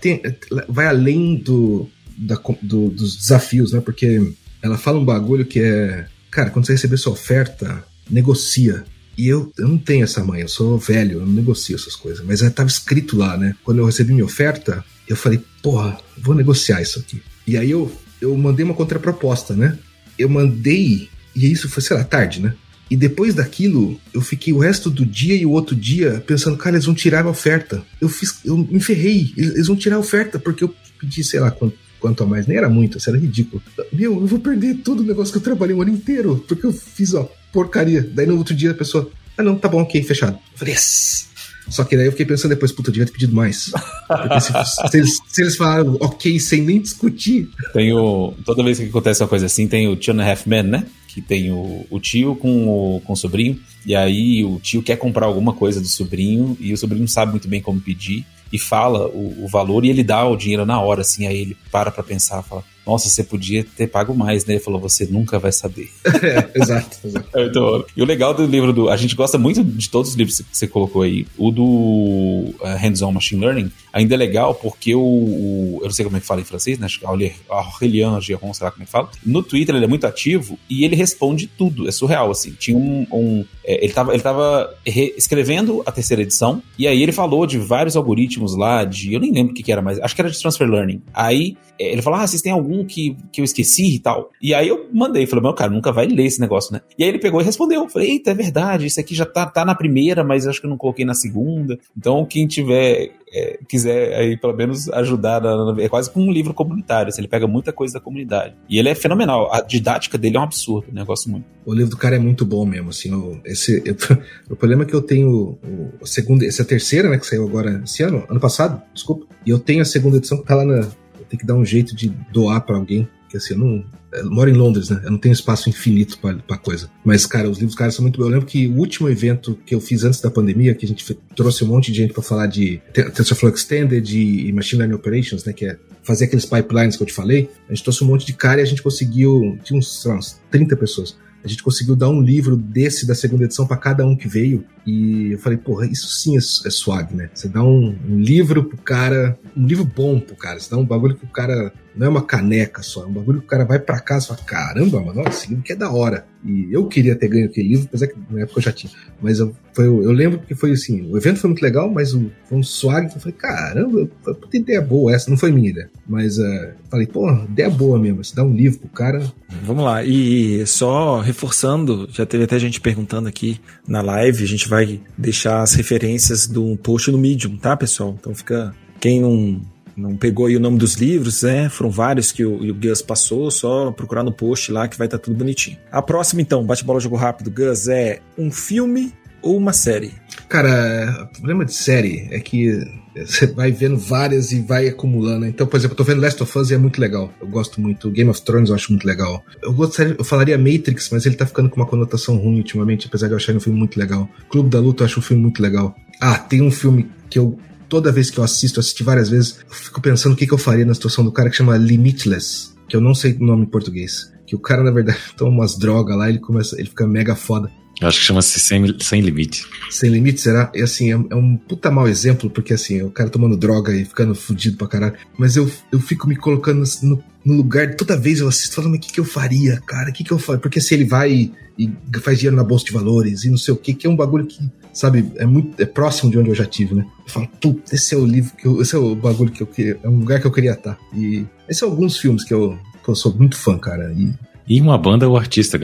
[0.01, 0.21] Tem,
[0.69, 3.81] vai além do, da, do, dos desafios, né?
[3.81, 4.33] Porque
[4.67, 6.07] ela fala um bagulho que é.
[6.31, 8.85] Cara, quando você receber sua oferta, negocia.
[9.17, 12.25] E eu, eu não tenho essa mãe, eu sou velho, eu não negocio essas coisas.
[12.25, 13.55] Mas estava escrito lá, né?
[13.65, 17.23] Quando eu recebi minha oferta, eu falei, porra, vou negociar isso aqui.
[17.47, 17.91] E aí eu,
[18.21, 19.79] eu mandei uma contraproposta, né?
[20.19, 22.55] Eu mandei, e isso foi, sei lá, tarde, né?
[22.91, 26.77] E depois daquilo, eu fiquei o resto do dia e o outro dia pensando, cara,
[26.77, 27.83] eles vão tirar a oferta.
[28.01, 31.51] Eu fiz, eu me ferrei, eles vão tirar a oferta, porque eu pedi, sei lá,
[31.51, 33.63] quanto, quanto a mais, nem era muito, isso era ridículo.
[33.93, 36.73] Meu, eu vou perder todo o negócio que eu trabalhei o ano inteiro, porque eu
[36.73, 38.09] fiz, ó, porcaria.
[38.13, 40.39] Daí no outro dia a pessoa, ah não, tá bom, ok, fechado.
[40.53, 41.27] Eu falei, yes!
[41.69, 43.73] Só que daí eu fiquei pensando depois, puta, eu devia ter pedido mais.
[44.07, 44.53] Porque se,
[44.89, 47.49] se, eles, se eles falaram ok sem nem discutir.
[47.73, 48.35] Tem o.
[48.45, 50.87] Toda vez que acontece uma coisa assim, tem o Two and a Half Men, né?
[51.09, 53.59] Que tem o, o tio com o, com o sobrinho.
[53.85, 57.33] E aí o tio quer comprar alguma coisa do sobrinho e o sobrinho não sabe
[57.33, 60.81] muito bem como pedir e fala o, o, valor e ele dá o dinheiro na
[60.81, 64.55] hora, assim, aí ele para pra pensar, fala, nossa, você podia ter pago mais, né?
[64.55, 65.91] Ele falou, você nunca vai saber.
[66.07, 67.29] é, exato, exato.
[67.37, 67.51] É
[67.97, 68.89] E o legal do livro do.
[68.89, 71.27] A gente gosta muito de todos os livros que você colocou aí.
[71.37, 76.05] O do uh, Hands-on Machine Learning ainda é legal porque o, o, Eu não sei
[76.05, 76.87] como é que fala em francês, né?
[77.03, 79.11] Aurélien Geron, sei lá como é que fala.
[79.25, 81.89] No Twitter ele é muito ativo e ele responde tudo.
[81.89, 82.53] É surreal, assim.
[82.53, 83.05] Tinha um.
[83.11, 87.59] um é, ele estava ele tava escrevendo a terceira edição e aí ele falou de
[87.59, 89.13] vários algoritmos lá, de.
[89.13, 91.03] Eu nem lembro o que, que era, mas acho que era de Transfer Learning.
[91.13, 94.31] Aí é, ele falou: Ah, vocês têm algum que, que eu esqueci e tal.
[94.41, 96.81] E aí eu mandei, falei, meu cara, nunca vai ler esse negócio, né?
[96.99, 97.89] E aí ele pegou e respondeu.
[97.89, 100.71] Falei, eita, é verdade, isso aqui já tá, tá na primeira, mas acho que eu
[100.71, 101.79] não coloquei na segunda.
[101.97, 106.33] Então, quem tiver, é, quiser aí pelo menos ajudar, na, na, é quase como um
[106.33, 108.55] livro comunitário, assim, ele pega muita coisa da comunidade.
[108.69, 111.45] E ele é fenomenal, a didática dele é um absurdo, negócio muito.
[111.65, 113.97] O livro do cara é muito bom mesmo, assim, o, esse, eu,
[114.51, 115.59] o problema é que eu tenho
[116.01, 119.59] o, segunda, essa terceira, né, que saiu agora esse ano, ano passado, desculpa, e eu
[119.59, 120.89] tenho a segunda edição que tá lá na,
[121.29, 123.09] tem que dar um jeito de doar para alguém.
[123.29, 123.85] Que assim, eu não.
[124.13, 125.01] Eu moro em Londres, né?
[125.05, 126.89] Eu não tenho espaço infinito pra, coisa.
[127.05, 128.27] Mas, cara, os livros caras são muito bons.
[128.27, 131.05] Eu lembro que o último evento que eu fiz antes da pandemia, que a gente
[131.35, 135.53] trouxe um monte de gente para falar de TensorFlow Extended e Machine Learning Operations, né?
[135.53, 137.51] Que é fazer aqueles pipelines que eu te falei.
[137.69, 139.59] A gente trouxe um monte de cara e a gente conseguiu.
[139.65, 141.17] Tinha uns, sei lá, uns 30 pessoas
[141.47, 144.65] a gente conseguiu dar um livro desse da segunda edição para cada um que veio.
[144.85, 147.31] E eu falei, porra, isso sim é, é swag, né?
[147.33, 150.85] Você dá um, um, livro pro cara, um livro bom pro cara, você dá um
[150.85, 153.65] bagulho que o cara não é uma caneca só, é um bagulho que o cara
[153.65, 156.27] vai para casa e fala: caramba, mano, esse livro que é da hora.
[156.45, 158.93] E eu queria ter ganho aquele livro, apesar que na época eu já tinha.
[159.21, 162.31] Mas eu, foi, eu lembro que foi assim: o evento foi muito legal, mas o,
[162.45, 165.91] foi um swag que eu falei: caramba, puta ideia boa essa, não foi minha ideia.
[166.07, 169.33] Mas uh, falei: pô, ideia boa mesmo, você dá um livro pro cara.
[169.65, 174.69] Vamos lá, e só reforçando, já teve até gente perguntando aqui na live, a gente
[174.69, 178.17] vai deixar as referências do post no Medium, tá, pessoal?
[178.19, 178.75] Então fica.
[178.99, 179.61] Quem não
[179.97, 181.69] não pegou aí o nome dos livros, né?
[181.69, 185.19] Foram vários que o, o Gus passou, só procurar no post lá que vai estar
[185.19, 185.79] tá tudo bonitinho.
[185.91, 190.13] A próxima, então, bate-bola jogo rápido, Gus, é um filme ou uma série?
[190.49, 192.85] Cara, o problema de série é que
[193.15, 195.47] você vai vendo várias e vai acumulando.
[195.47, 197.33] Então, por exemplo, eu tô vendo Last of Us e é muito legal.
[197.41, 198.11] Eu gosto muito.
[198.11, 199.43] Game of Thrones eu acho muito legal.
[199.63, 203.29] Eu gostaria, eu falaria Matrix, mas ele tá ficando com uma conotação ruim ultimamente, apesar
[203.29, 204.29] de eu achar um filme muito legal.
[204.49, 205.95] Clube da Luta eu acho um filme muito legal.
[206.21, 209.75] Ah, tem um filme que eu toda vez que eu assisto, assisti várias vezes, eu
[209.75, 212.97] fico pensando o que, que eu faria na situação do cara que chama Limitless, que
[212.97, 214.33] eu não sei o nome em português.
[214.47, 217.71] Que o cara, na verdade, toma umas drogas lá, ele começa, ele fica mega foda.
[218.01, 219.67] Eu acho que chama-se sem, sem Limite.
[219.91, 220.71] Sem Limite, será?
[220.75, 224.05] E assim, é, é, um puta mau exemplo, porque assim, o cara tomando droga e
[224.05, 225.15] ficando fudido pra caralho.
[225.39, 228.99] Mas eu, eu fico me colocando no, no lugar, toda vez eu assisto, falando, mas
[228.99, 230.11] o que, que eu faria, cara?
[230.11, 230.61] O que, que eu faria?
[230.61, 233.73] Porque se ele vai e, e faz dinheiro na bolsa de valores e não sei
[233.73, 234.59] o que, que é um bagulho que,
[234.97, 237.07] sabe, é muito é próximo de onde eu já tive, né?
[237.27, 239.67] Eu falo, puta, esse é o livro que eu, esse é o bagulho que eu
[239.67, 240.99] queria, é um lugar que eu queria estar.
[241.15, 244.11] E esses são alguns filmes que eu, que eu sou muito fã, cara.
[244.13, 244.33] E,
[244.67, 245.79] e uma banda ou artista?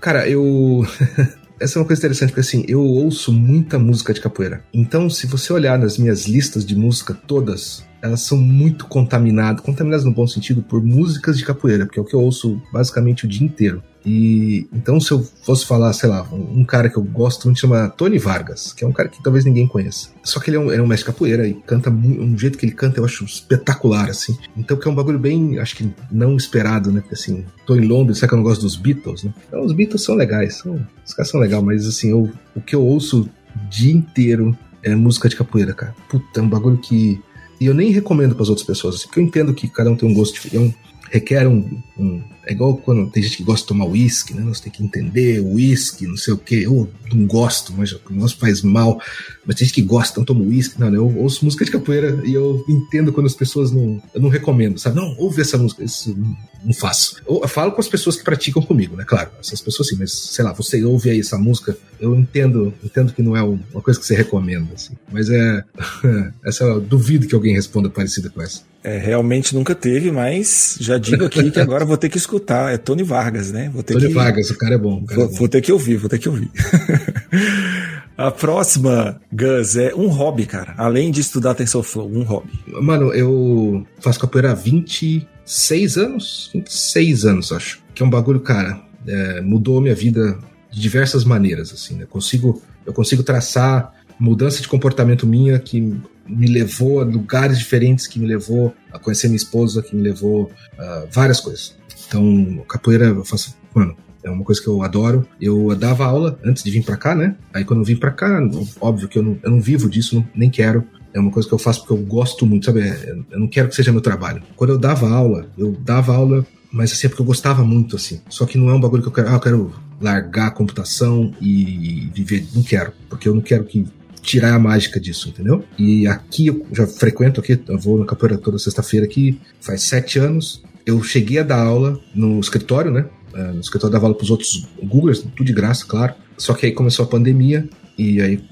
[0.00, 0.86] Cara, eu.
[1.60, 4.64] Essa é uma coisa interessante, porque assim, eu ouço muita música de capoeira.
[4.72, 10.04] Então, se você olhar nas minhas listas de música todas, elas são muito contaminadas, contaminadas
[10.04, 13.28] no bom sentido, por músicas de capoeira, porque é o que eu ouço basicamente o
[13.28, 13.82] dia inteiro.
[14.04, 17.60] E então, se eu fosse falar, sei lá, um, um, cara que eu gosto muito
[17.60, 20.10] chama Tony Vargas, que é um cara que talvez ninguém conheça.
[20.22, 22.72] Só que ele é um, é um mestre capoeira e canta um jeito que ele
[22.72, 24.36] canta eu acho espetacular, assim.
[24.56, 27.00] Então, que é um bagulho bem, acho que não esperado, né?
[27.00, 29.32] Porque assim, tô em Londres, sabe que eu não gosto dos Beatles, né?
[29.48, 32.74] Então, os Beatles são legais, são, os caras são legais, mas assim, eu, o que
[32.74, 35.94] eu ouço o dia inteiro é música de capoeira, cara.
[36.08, 37.20] Puta, é um bagulho que.
[37.60, 39.96] E eu nem recomendo para as outras pessoas, assim, porque eu entendo que cada um
[39.96, 40.76] tem um gosto diferente.
[40.76, 40.83] É
[41.14, 44.42] requer um, um, É igual quando tem gente que gosta de tomar uísque, né?
[44.42, 46.62] Nós tem que entender uísque, não sei o quê.
[46.64, 49.00] Eu não gosto, mas o nosso faz mal.
[49.46, 50.78] Mas tem gente que gosta, então toma uísque.
[50.78, 54.02] Não, eu ouço música de capoeira e eu entendo quando as pessoas não.
[54.12, 54.96] Eu não recomendo, sabe?
[54.96, 55.84] Não, ouve essa música.
[55.84, 56.16] Isso
[56.64, 57.22] não faço.
[57.26, 59.04] Eu falo com as pessoas que praticam comigo, né?
[59.06, 63.12] Claro, essas pessoas sim, mas sei lá, você ouve aí essa música, eu entendo, entendo
[63.12, 64.94] que não é uma coisa que você recomenda, assim.
[65.12, 65.64] Mas é.
[66.44, 68.62] essa duvido que alguém responda parecida com essa.
[68.84, 72.72] É, realmente nunca teve, mas já digo aqui que agora vou ter que escutar.
[72.74, 73.70] É Tony Vargas, né?
[73.72, 74.12] Vou ter Tony que...
[74.12, 75.02] Vargas, o cara é bom.
[75.06, 75.38] Cara vou, é bom.
[75.38, 76.50] vou ter que ouvir, vou ter que ouvir.
[78.16, 80.74] A próxima, Gus, é um hobby, cara.
[80.76, 82.50] Além de estudar TensorFlow, um hobby.
[82.80, 86.50] Mano, eu faço capoeira há 26 anos?
[86.52, 87.82] 26 anos, acho.
[87.92, 90.38] Que é um bagulho, cara, é, mudou minha vida
[90.70, 92.06] de diversas maneiras, assim, né?
[92.08, 95.80] Consigo, eu consigo traçar mudança de comportamento minha que
[96.26, 100.50] me levou a lugares diferentes, que me levou a conhecer minha esposa, que me levou
[100.78, 101.76] a várias coisas.
[102.06, 105.26] Então, capoeira eu faço, mano, é uma coisa que eu adoro.
[105.40, 107.36] Eu dava aula antes de vir para cá, né?
[107.52, 108.40] Aí quando eu vim para cá,
[108.80, 110.84] óbvio que eu não, eu não vivo disso, nem quero.
[111.12, 112.80] É uma coisa que eu faço porque eu gosto muito, sabe?
[112.80, 114.42] É, eu não quero que seja meu trabalho.
[114.56, 118.20] Quando eu dava aula, eu dava aula, mas assim, é porque eu gostava muito, assim.
[118.28, 121.32] Só que não é um bagulho que eu quero, ah, eu quero largar a computação
[121.40, 122.46] e viver.
[122.54, 123.86] Não quero, porque eu não quero que
[124.24, 125.62] tirar a mágica disso, entendeu?
[125.78, 130.18] E aqui eu já frequento aqui, eu vou na capoeira toda sexta-feira aqui, faz sete
[130.18, 130.62] anos.
[130.84, 133.06] Eu cheguei a dar aula no escritório, né?
[133.34, 136.14] É, no escritório dava aula pros outros Googlers, tudo de graça, claro.
[136.38, 137.68] Só que aí começou a pandemia
[137.98, 138.42] e aí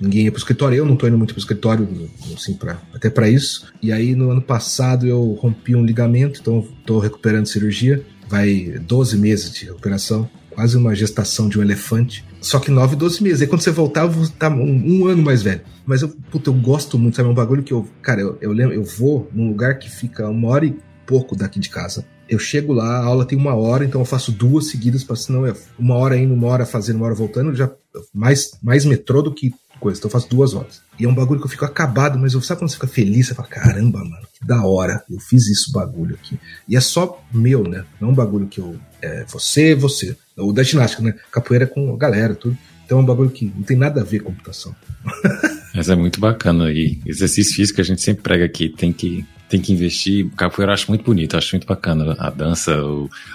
[0.00, 0.76] ninguém ia pro escritório.
[0.76, 1.88] Eu não tô indo muito pro escritório,
[2.34, 3.72] assim, pra, até para isso.
[3.82, 8.04] E aí no ano passado eu rompi um ligamento, então tô recuperando cirurgia.
[8.28, 12.24] Vai 12 meses de recuperação, quase uma gestação de um elefante.
[12.40, 13.42] Só que 9, 12 meses.
[13.42, 15.60] Aí quando você voltar, eu vou estar um, um, ano mais velho.
[15.84, 17.28] Mas eu, puta, eu gosto muito, sabe?
[17.28, 20.26] É um bagulho que eu, cara, eu, eu lembro, eu vou num lugar que fica
[20.28, 20.74] uma hora e
[21.06, 22.06] pouco daqui de casa.
[22.26, 25.46] Eu chego lá, a aula tem uma hora, então eu faço duas seguidas, para senão
[25.46, 27.70] é uma hora indo, uma hora fazendo, uma hora voltando, já
[28.12, 29.98] mais, mais metrô do que coisa.
[29.98, 30.80] Então eu faço duas horas.
[30.98, 33.28] E é um bagulho que eu fico acabado, mas eu, sabe quando você fica feliz?
[33.28, 36.40] Você fala, caramba, mano, que da hora, eu fiz isso bagulho aqui.
[36.66, 37.84] E é só meu, né?
[38.00, 38.76] Não é um bagulho que eu.
[39.02, 40.16] É você, você.
[40.36, 41.14] O da ginástica, né?
[41.30, 42.56] Capoeira com a galera, tudo.
[42.84, 44.74] Então é um bagulho que não tem nada a ver com computação.
[45.74, 46.70] Mas é muito bacana.
[46.70, 50.28] E exercício físico a gente sempre prega aqui, tem que tem que investir.
[50.36, 52.76] Capoeira eu acho muito bonito, acho muito bacana a dança,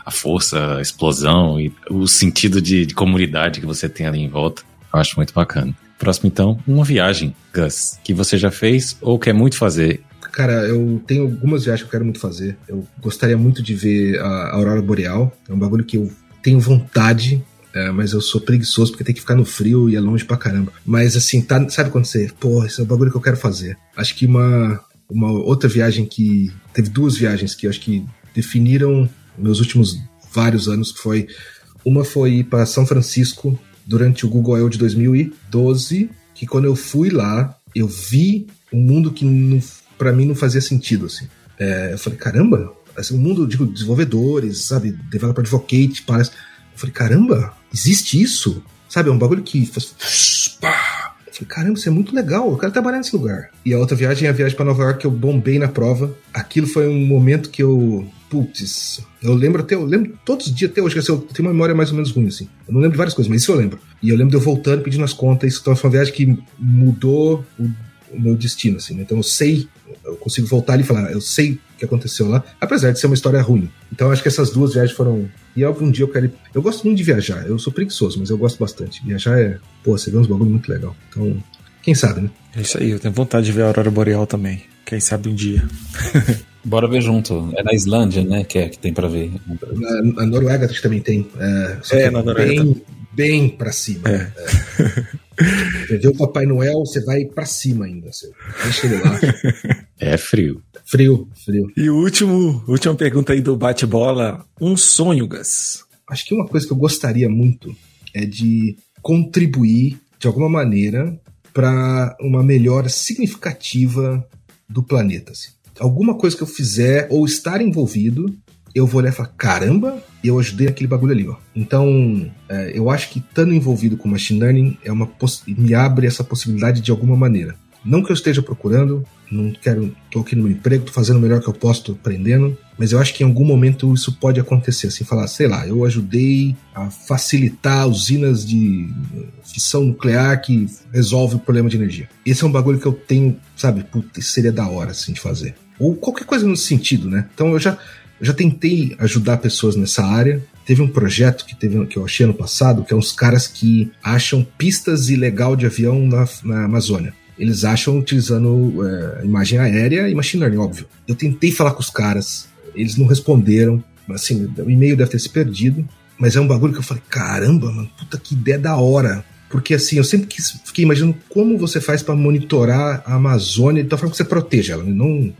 [0.06, 4.28] a força, a explosão e o sentido de, de, comunidade que você tem ali em
[4.28, 4.62] volta.
[4.94, 5.74] Eu acho muito bacana.
[5.98, 10.02] Próximo, então, uma viagem, Gus, que você já fez ou quer muito fazer.
[10.32, 12.58] Cara, eu tenho algumas viagens que eu quero muito fazer.
[12.68, 15.32] Eu gostaria muito de ver a Aurora Boreal.
[15.48, 16.12] É um bagulho que eu
[16.42, 20.00] tenho vontade, é, mas eu sou preguiçoso porque tem que ficar no frio e é
[20.00, 20.74] longe pra caramba.
[20.86, 23.78] Mas assim, tá, sabe quando você, pô, esse é o bagulho que eu quero fazer.
[23.96, 24.80] Acho que uma,
[25.10, 26.52] uma outra viagem que.
[26.74, 30.00] Teve duas viagens que eu acho que definiram meus últimos
[30.34, 31.28] vários anos, que foi.
[31.84, 34.70] Uma foi ir para São Francisco durante o Google I.O.
[34.70, 39.26] de 2012, que quando eu fui lá, eu vi um mundo que
[39.98, 41.28] para mim não fazia sentido, assim.
[41.60, 46.32] É, eu falei, caramba, assim, o mundo, digo, desenvolvedores, sabe, developer advocate, parece.
[46.32, 48.64] Eu falei, caramba, existe isso?
[48.90, 50.58] Sabe, é um bagulho que faz.
[50.60, 51.16] Pá!
[51.28, 53.50] Eu falei, caramba, isso é muito legal, eu quero trabalhar nesse lugar.
[53.66, 56.14] E a outra viagem é a viagem para Nova York que eu bombei na prova.
[56.34, 58.06] Aquilo foi um momento que eu.
[58.30, 61.54] Putz, eu lembro até, eu lembro todos os dias até hoje, assim, eu tenho uma
[61.54, 62.48] memória mais ou menos ruim, assim.
[62.68, 63.80] Eu não lembro de várias coisas, mas isso eu lembro.
[64.02, 65.52] E eu lembro de eu voltando pedindo as contas.
[65.52, 67.64] Isso então, foi uma viagem que mudou o,
[68.12, 68.96] o meu destino, assim.
[68.96, 69.04] Né?
[69.04, 69.68] Então eu sei,
[70.06, 73.08] eu consigo voltar ali e falar, eu sei o que aconteceu lá, apesar de ser
[73.08, 73.70] uma história ruim.
[73.92, 75.30] Então eu acho que essas duas viagens foram.
[75.56, 76.26] E algum dia eu quero.
[76.26, 77.46] ir- Eu gosto muito de viajar.
[77.48, 79.06] Eu sou preguiçoso, mas eu gosto bastante.
[79.06, 79.58] Viajar é.
[79.84, 80.96] Pô, você vê uns bagulho muito legal.
[81.10, 81.42] Então,
[81.82, 82.30] quem sabe, né?
[82.56, 84.64] É isso aí, eu tenho vontade de ver a Aurora Boreal também.
[84.86, 85.64] Quem sabe um dia.
[86.64, 87.52] Bora ver junto.
[87.58, 88.44] É na Islândia, né?
[88.44, 89.32] Que, é, que tem pra ver.
[89.74, 91.28] Na, na Noruega acho que também tem.
[91.40, 92.82] É, só É, que na Noruega bem,
[93.12, 94.08] bem pra cima.
[94.08, 94.32] É.
[95.88, 98.12] Você vê o Papai Noel, você vai pra cima ainda.
[98.12, 98.30] Você
[98.64, 99.20] deixa ele lá.
[100.04, 100.64] É frio.
[100.84, 101.68] Frio, frio.
[101.78, 104.44] E o último, última pergunta aí do bate-bola.
[104.60, 105.84] Um sonho, Gus.
[106.10, 107.76] Acho que uma coisa que eu gostaria muito
[108.12, 111.16] é de contribuir de alguma maneira
[111.54, 114.28] para uma melhora significativa
[114.68, 115.32] do planeta.
[115.34, 115.52] assim.
[115.80, 118.36] Alguma coisa que eu fizer ou estar envolvido,
[118.74, 121.28] eu vou olhar e falar: caramba, eu ajudei aquele bagulho ali.
[121.28, 121.36] Ó.
[121.56, 125.10] Então, é, eu acho que estando envolvido com machine learning é uma
[125.48, 127.56] me abre essa possibilidade de alguma maneira.
[127.84, 131.20] Não que eu esteja procurando, não quero, tô aqui no meu emprego, tô fazendo o
[131.20, 134.40] melhor que eu posso, tô aprendendo, mas eu acho que em algum momento isso pode
[134.40, 138.88] acontecer, assim, falar, sei lá, eu ajudei a facilitar usinas de
[139.44, 142.08] fissão nuclear que resolve o problema de energia.
[142.24, 143.84] Esse é um bagulho que eu tenho, sabe,
[144.16, 145.56] isso seria da hora, assim, de fazer.
[145.80, 147.28] Ou qualquer coisa nesse sentido, né?
[147.34, 147.76] Então eu já,
[148.22, 150.44] eu já tentei ajudar pessoas nessa área.
[150.64, 153.92] Teve um projeto que, teve, que eu achei ano passado, que é uns caras que
[154.04, 157.16] acham pistas ilegal de avião na, na Amazônia.
[157.38, 160.86] Eles acham utilizando é, imagem aérea e machine learning, óbvio.
[161.08, 163.84] Eu tentei falar com os caras, eles não responderam.
[164.12, 165.84] Assim, o e-mail deve ter se perdido.
[166.16, 169.26] Mas é um bagulho que eu falei, caramba, mano, puta que ideia da hora.
[169.50, 173.90] Porque assim, eu sempre quis, fiquei imaginando como você faz para monitorar a Amazônia de
[173.90, 174.92] tal forma que você proteja ela, né?
[174.92, 175.34] não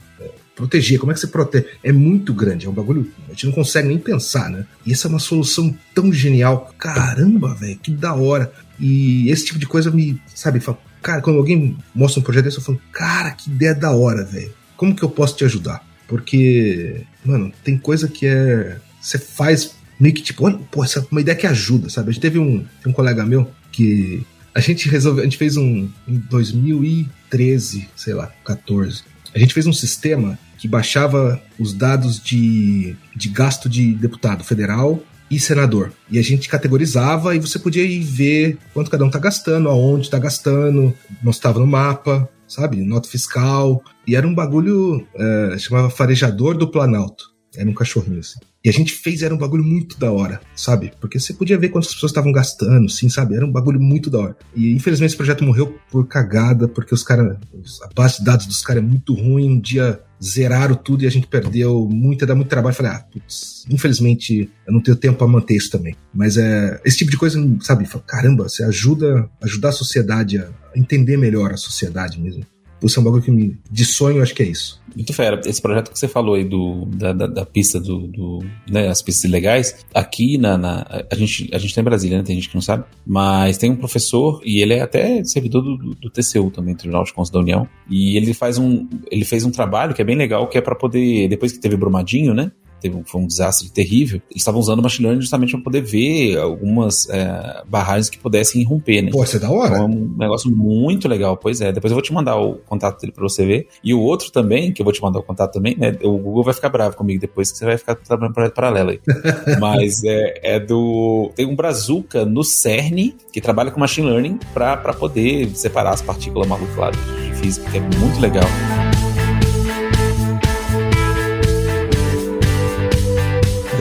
[0.56, 1.00] proteger.
[1.00, 1.66] Como é que você protege?
[1.84, 3.12] É muito grande, é um bagulho.
[3.28, 4.66] A gente não consegue nem pensar, né?
[4.86, 6.74] E essa é uma solução tão genial.
[6.78, 8.52] Caramba, velho, que da hora.
[8.80, 12.58] E esse tipo de coisa me, sabe, fala, cara, quando alguém mostra um projeto desse,
[12.58, 14.52] eu falo, cara, que ideia da hora, velho.
[14.76, 15.86] Como que eu posso te ajudar?
[16.08, 18.78] Porque, mano, tem coisa que é.
[19.00, 22.10] Você faz meio que tipo, olha, pô, essa é uma ideia que ajuda, sabe?
[22.10, 25.90] A gente teve um, um colega meu que a gente resolveu, a gente fez um
[26.08, 29.04] em 2013, sei lá, 14.
[29.34, 35.02] A gente fez um sistema que baixava os dados de, de gasto de deputado federal
[35.30, 35.94] e senador.
[36.10, 40.10] E a gente categorizava e você podia ir ver quanto cada um tá gastando, aonde
[40.10, 42.84] tá gastando, mostrava no mapa, sabe?
[42.84, 43.82] Nota fiscal.
[44.06, 47.31] E era um bagulho, é, chamava farejador do Planalto.
[47.56, 48.40] Era um cachorrinho assim.
[48.64, 50.94] E a gente fez, era um bagulho muito da hora, sabe?
[51.02, 53.36] Porque você podia ver quantas pessoas estavam gastando, sim, sabe?
[53.36, 54.38] Era um bagulho muito da hora.
[54.56, 57.38] E infelizmente esse projeto morreu por cagada, porque os caras.
[57.84, 59.50] A base de dados dos caras é muito ruim.
[59.50, 62.76] Um dia zeraram tudo e a gente perdeu muito, dá muito trabalho.
[62.76, 65.96] Falei, ah, putz, infelizmente eu não tenho tempo para manter isso também.
[66.14, 67.88] Mas é esse tipo de coisa, sabe?
[68.06, 72.46] Caramba, você ajuda ajudar a sociedade a entender melhor a sociedade mesmo.
[72.84, 73.58] Isso é um bagulho que me.
[73.70, 74.82] De sonho, acho que é isso.
[74.96, 75.40] Muito fera.
[75.46, 78.08] Esse projeto que você falou aí do, da, da, da pista do.
[78.08, 81.06] do né, as pistas ilegais, aqui na, na.
[81.10, 82.24] a, gente, a gente tá em Brasília, né?
[82.24, 82.86] Tem gente que não sabe.
[83.06, 87.04] Mas tem um professor, e ele é até servidor do, do, do TCU também, Tribunal
[87.04, 87.68] de Contas da União.
[87.90, 88.88] E ele faz um.
[89.12, 91.28] Ele fez um trabalho que é bem legal, que é para poder.
[91.28, 92.52] Depois que teve Brumadinho, né?
[92.82, 96.38] Teve foi um desastre terrível, eles estavam usando o machine learning justamente para poder ver
[96.38, 99.12] algumas é, barragens que pudessem irromper, né?
[99.12, 99.76] Pô, isso é da hora.
[99.76, 101.72] Então é um negócio muito legal, pois é.
[101.72, 103.68] Depois eu vou te mandar o contato dele para você ver.
[103.84, 105.96] E o outro também, que eu vou te mandar o contato também, né?
[106.04, 109.00] O Google vai ficar bravo comigo depois, que você vai ficar trabalhando projeto paralelo aí.
[109.60, 111.32] Mas é, é, do.
[111.36, 116.48] Tem um Brazuca no CERN que trabalha com machine learning para poder separar as partículas
[116.48, 118.48] malucas lá de física, que é muito legal.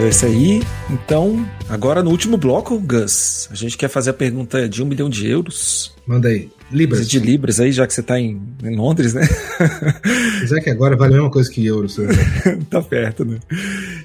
[0.09, 0.62] Esse aí.
[0.88, 5.09] Então, agora no último bloco, Gus, a gente quer fazer a pergunta de um milhão
[5.09, 5.94] de euros.
[6.07, 6.51] Manda aí.
[6.70, 7.08] Libras.
[7.08, 9.22] De libras aí, já que você tá em, em Londres, né?
[10.50, 11.96] É que agora vale a mesma coisa que euros.
[12.00, 12.58] Né?
[12.68, 13.38] tá perto, né?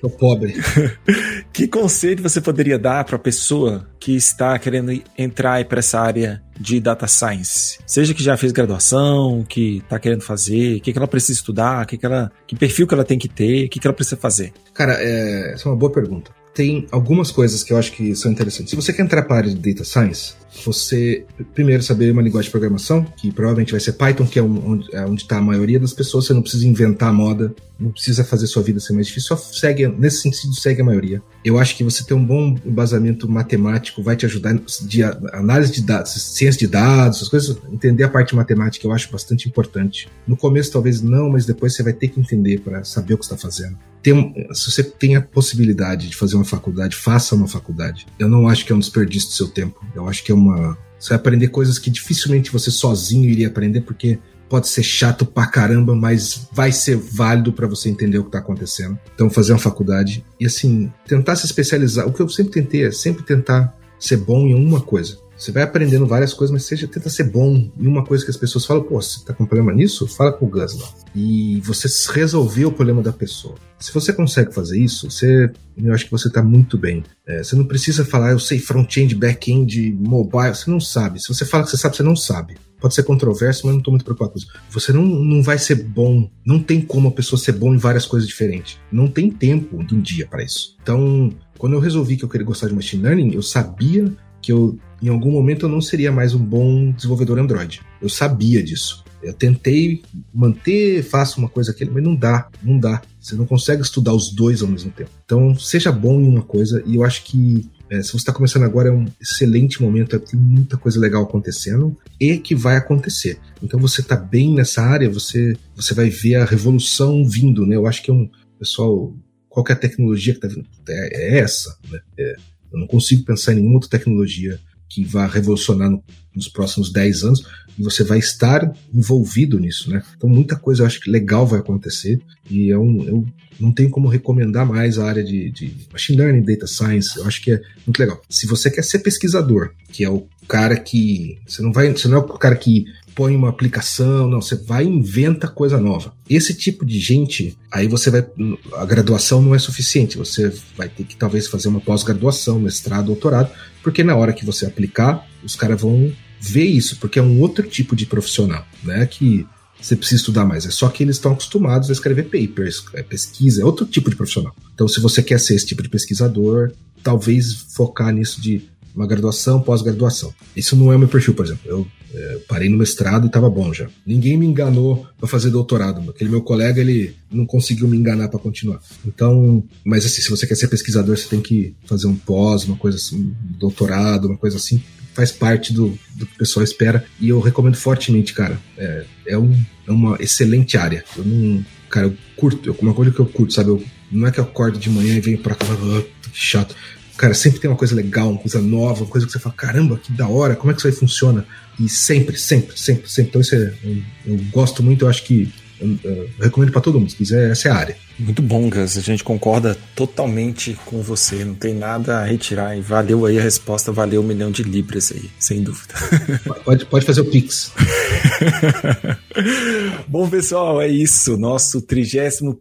[0.01, 0.53] Tô pobre.
[1.51, 6.41] que conselho você poderia dar para a pessoa que está querendo entrar para essa área
[6.59, 7.79] de data science?
[7.85, 11.85] Seja que já fez graduação, que está querendo fazer, o que, que ela precisa estudar,
[11.85, 14.17] que, que, ela, que perfil que ela tem que ter, o que, que ela precisa
[14.17, 14.53] fazer?
[14.73, 16.31] Cara, é, essa é uma boa pergunta.
[16.53, 18.69] tem algumas coisas que eu acho que são interessantes.
[18.69, 22.47] Se você quer entrar para a área de data science, você primeiro saber uma linguagem
[22.47, 25.93] de programação, que provavelmente vai ser Python, que é onde é está a maioria das
[25.93, 29.37] pessoas, você não precisa inventar moda, não precisa fazer sua vida ser mais difícil, só
[29.37, 31.21] segue, nesse sentido, segue a maioria.
[31.43, 35.03] Eu acho que você ter um bom embasamento matemático vai te ajudar de
[35.33, 39.47] análise de dados, ciência de dados, essas coisas, entender a parte matemática eu acho bastante
[39.47, 40.07] importante.
[40.27, 43.25] No começo talvez não, mas depois você vai ter que entender para saber o que
[43.25, 43.77] está fazendo.
[44.01, 48.05] Tem, se você tem a possibilidade de fazer uma faculdade, faça uma faculdade.
[48.19, 49.83] Eu não acho que é um desperdício do seu tempo.
[49.95, 50.77] Eu acho que é uma.
[50.99, 54.17] Você vai aprender coisas que dificilmente você sozinho iria aprender, porque
[54.49, 58.39] pode ser chato pra caramba, mas vai ser válido para você entender o que tá
[58.39, 58.97] acontecendo.
[59.13, 62.07] Então, fazer uma faculdade e, assim, tentar se especializar.
[62.07, 65.17] O que eu sempre tentei é sempre tentar ser bom em uma coisa.
[65.37, 68.37] Você vai aprendendo várias coisas, mas seja tenta ser bom em uma coisa que as
[68.37, 70.07] pessoas falam, pô, você tá com problema nisso?
[70.07, 70.87] Fala com o Gus lá.
[71.13, 73.55] E você resolveu o problema da pessoa.
[73.79, 77.03] Se você consegue fazer isso, você, eu acho que você tá muito bem.
[77.27, 81.21] É, você não precisa falar, eu sei front-end, back-end, mobile, você não sabe.
[81.21, 82.55] Se você fala que você sabe, você não sabe.
[82.79, 84.47] Pode ser controverso, mas não tô muito preocupado com isso.
[84.69, 86.29] Você não, não vai ser bom.
[86.45, 88.77] Não tem como a pessoa ser bom em várias coisas diferentes.
[88.91, 90.77] Não tem tempo de um dia para isso.
[90.81, 94.11] Então, quando eu resolvi que eu queria gostar de machine learning, eu sabia
[94.45, 97.79] que eu, em algum momento, eu não seria mais um bom desenvolvedor Android.
[98.01, 99.03] Eu sabia disso.
[99.21, 100.01] Eu tentei
[100.33, 103.01] manter, faço uma coisa aqui, mas não dá, não dá.
[103.19, 105.11] Você não consegue estudar os dois ao mesmo tempo.
[105.23, 108.63] Então, seja bom em uma coisa, e eu acho que é, se você está começando
[108.63, 113.37] agora, é um excelente momento, tem muita coisa legal acontecendo e que vai acontecer.
[113.61, 117.75] Então, você está bem nessa área, você, você vai ver a revolução vindo, né?
[117.75, 118.27] Eu acho que é um.
[118.57, 119.13] Pessoal,
[119.49, 121.99] qualquer tecnologia que está vindo é, é essa, né?
[122.17, 122.35] É,
[122.73, 124.59] eu não consigo pensar em nenhuma outra tecnologia
[124.89, 126.03] que vá revolucionar no,
[126.35, 127.45] nos próximos 10 anos
[127.77, 130.03] e você vai estar envolvido nisso, né?
[130.15, 133.25] Então muita coisa eu acho que legal vai acontecer e eu, eu
[133.59, 137.17] não tenho como recomendar mais a área de, de machine learning, data science.
[137.17, 138.21] Eu acho que é muito legal.
[138.29, 142.17] Se você quer ser pesquisador, que é o cara que você não vai, você não
[142.17, 142.85] é o cara que
[143.15, 146.13] põe uma aplicação, não, você vai e inventa coisa nova.
[146.29, 148.25] Esse tipo de gente, aí você vai.
[148.73, 153.49] A graduação não é suficiente, você vai ter que talvez fazer uma pós-graduação, mestrado, doutorado,
[153.81, 157.65] porque na hora que você aplicar, os caras vão ver isso, porque é um outro
[157.67, 159.05] tipo de profissional, né?
[159.05, 159.47] Que
[159.85, 160.65] você precisa estudar mais.
[160.65, 164.15] É só que eles estão acostumados a escrever papers, é pesquisa, é outro tipo de
[164.15, 164.55] profissional.
[164.73, 166.71] Então, se você quer ser esse tipo de pesquisador,
[167.03, 168.63] talvez focar nisso de
[168.95, 170.33] uma graduação, pós-graduação.
[170.55, 171.61] Isso não é o meu perfil, por exemplo.
[171.65, 173.89] Eu é, parei no mestrado e estava bom já.
[174.05, 176.09] Ninguém me enganou para fazer doutorado.
[176.09, 178.79] Aquele meu colega, ele não conseguiu me enganar para continuar.
[179.05, 182.77] Então, mas assim, se você quer ser pesquisador, você tem que fazer um pós, uma
[182.77, 184.81] coisa assim, um doutorado, uma coisa assim.
[185.15, 187.03] Faz parte do, do que o pessoal espera.
[187.19, 188.59] E eu recomendo fortemente, cara.
[188.77, 191.03] É, é, um, é uma excelente área.
[191.17, 191.65] Eu não.
[191.89, 192.75] Cara, eu curto.
[192.79, 193.69] Uma coisa que eu curto, sabe?
[193.69, 196.75] Eu, não é que eu acordo de manhã e venho pra cá, ah, que chato.
[197.17, 199.97] Cara, sempre tem uma coisa legal, uma coisa nova, uma coisa que você fala, caramba,
[199.97, 201.45] que da hora, como é que isso aí funciona?
[201.79, 203.29] E sempre, sempre, sempre, sempre.
[203.29, 205.49] Então isso é, eu, eu gosto muito, eu acho que
[205.79, 207.97] eu, eu recomendo para todo mundo, se quiser, essa é a área.
[208.17, 208.97] Muito bom, Gus.
[208.97, 211.43] A gente concorda totalmente com você.
[211.43, 212.77] Não tem nada a retirar.
[212.77, 215.93] E valeu aí a resposta, valeu um milhão de libras aí, sem dúvida.
[216.63, 217.71] Pode, pode fazer o Pix.
[220.07, 221.37] bom, pessoal, é isso.
[221.37, 222.57] Nosso 31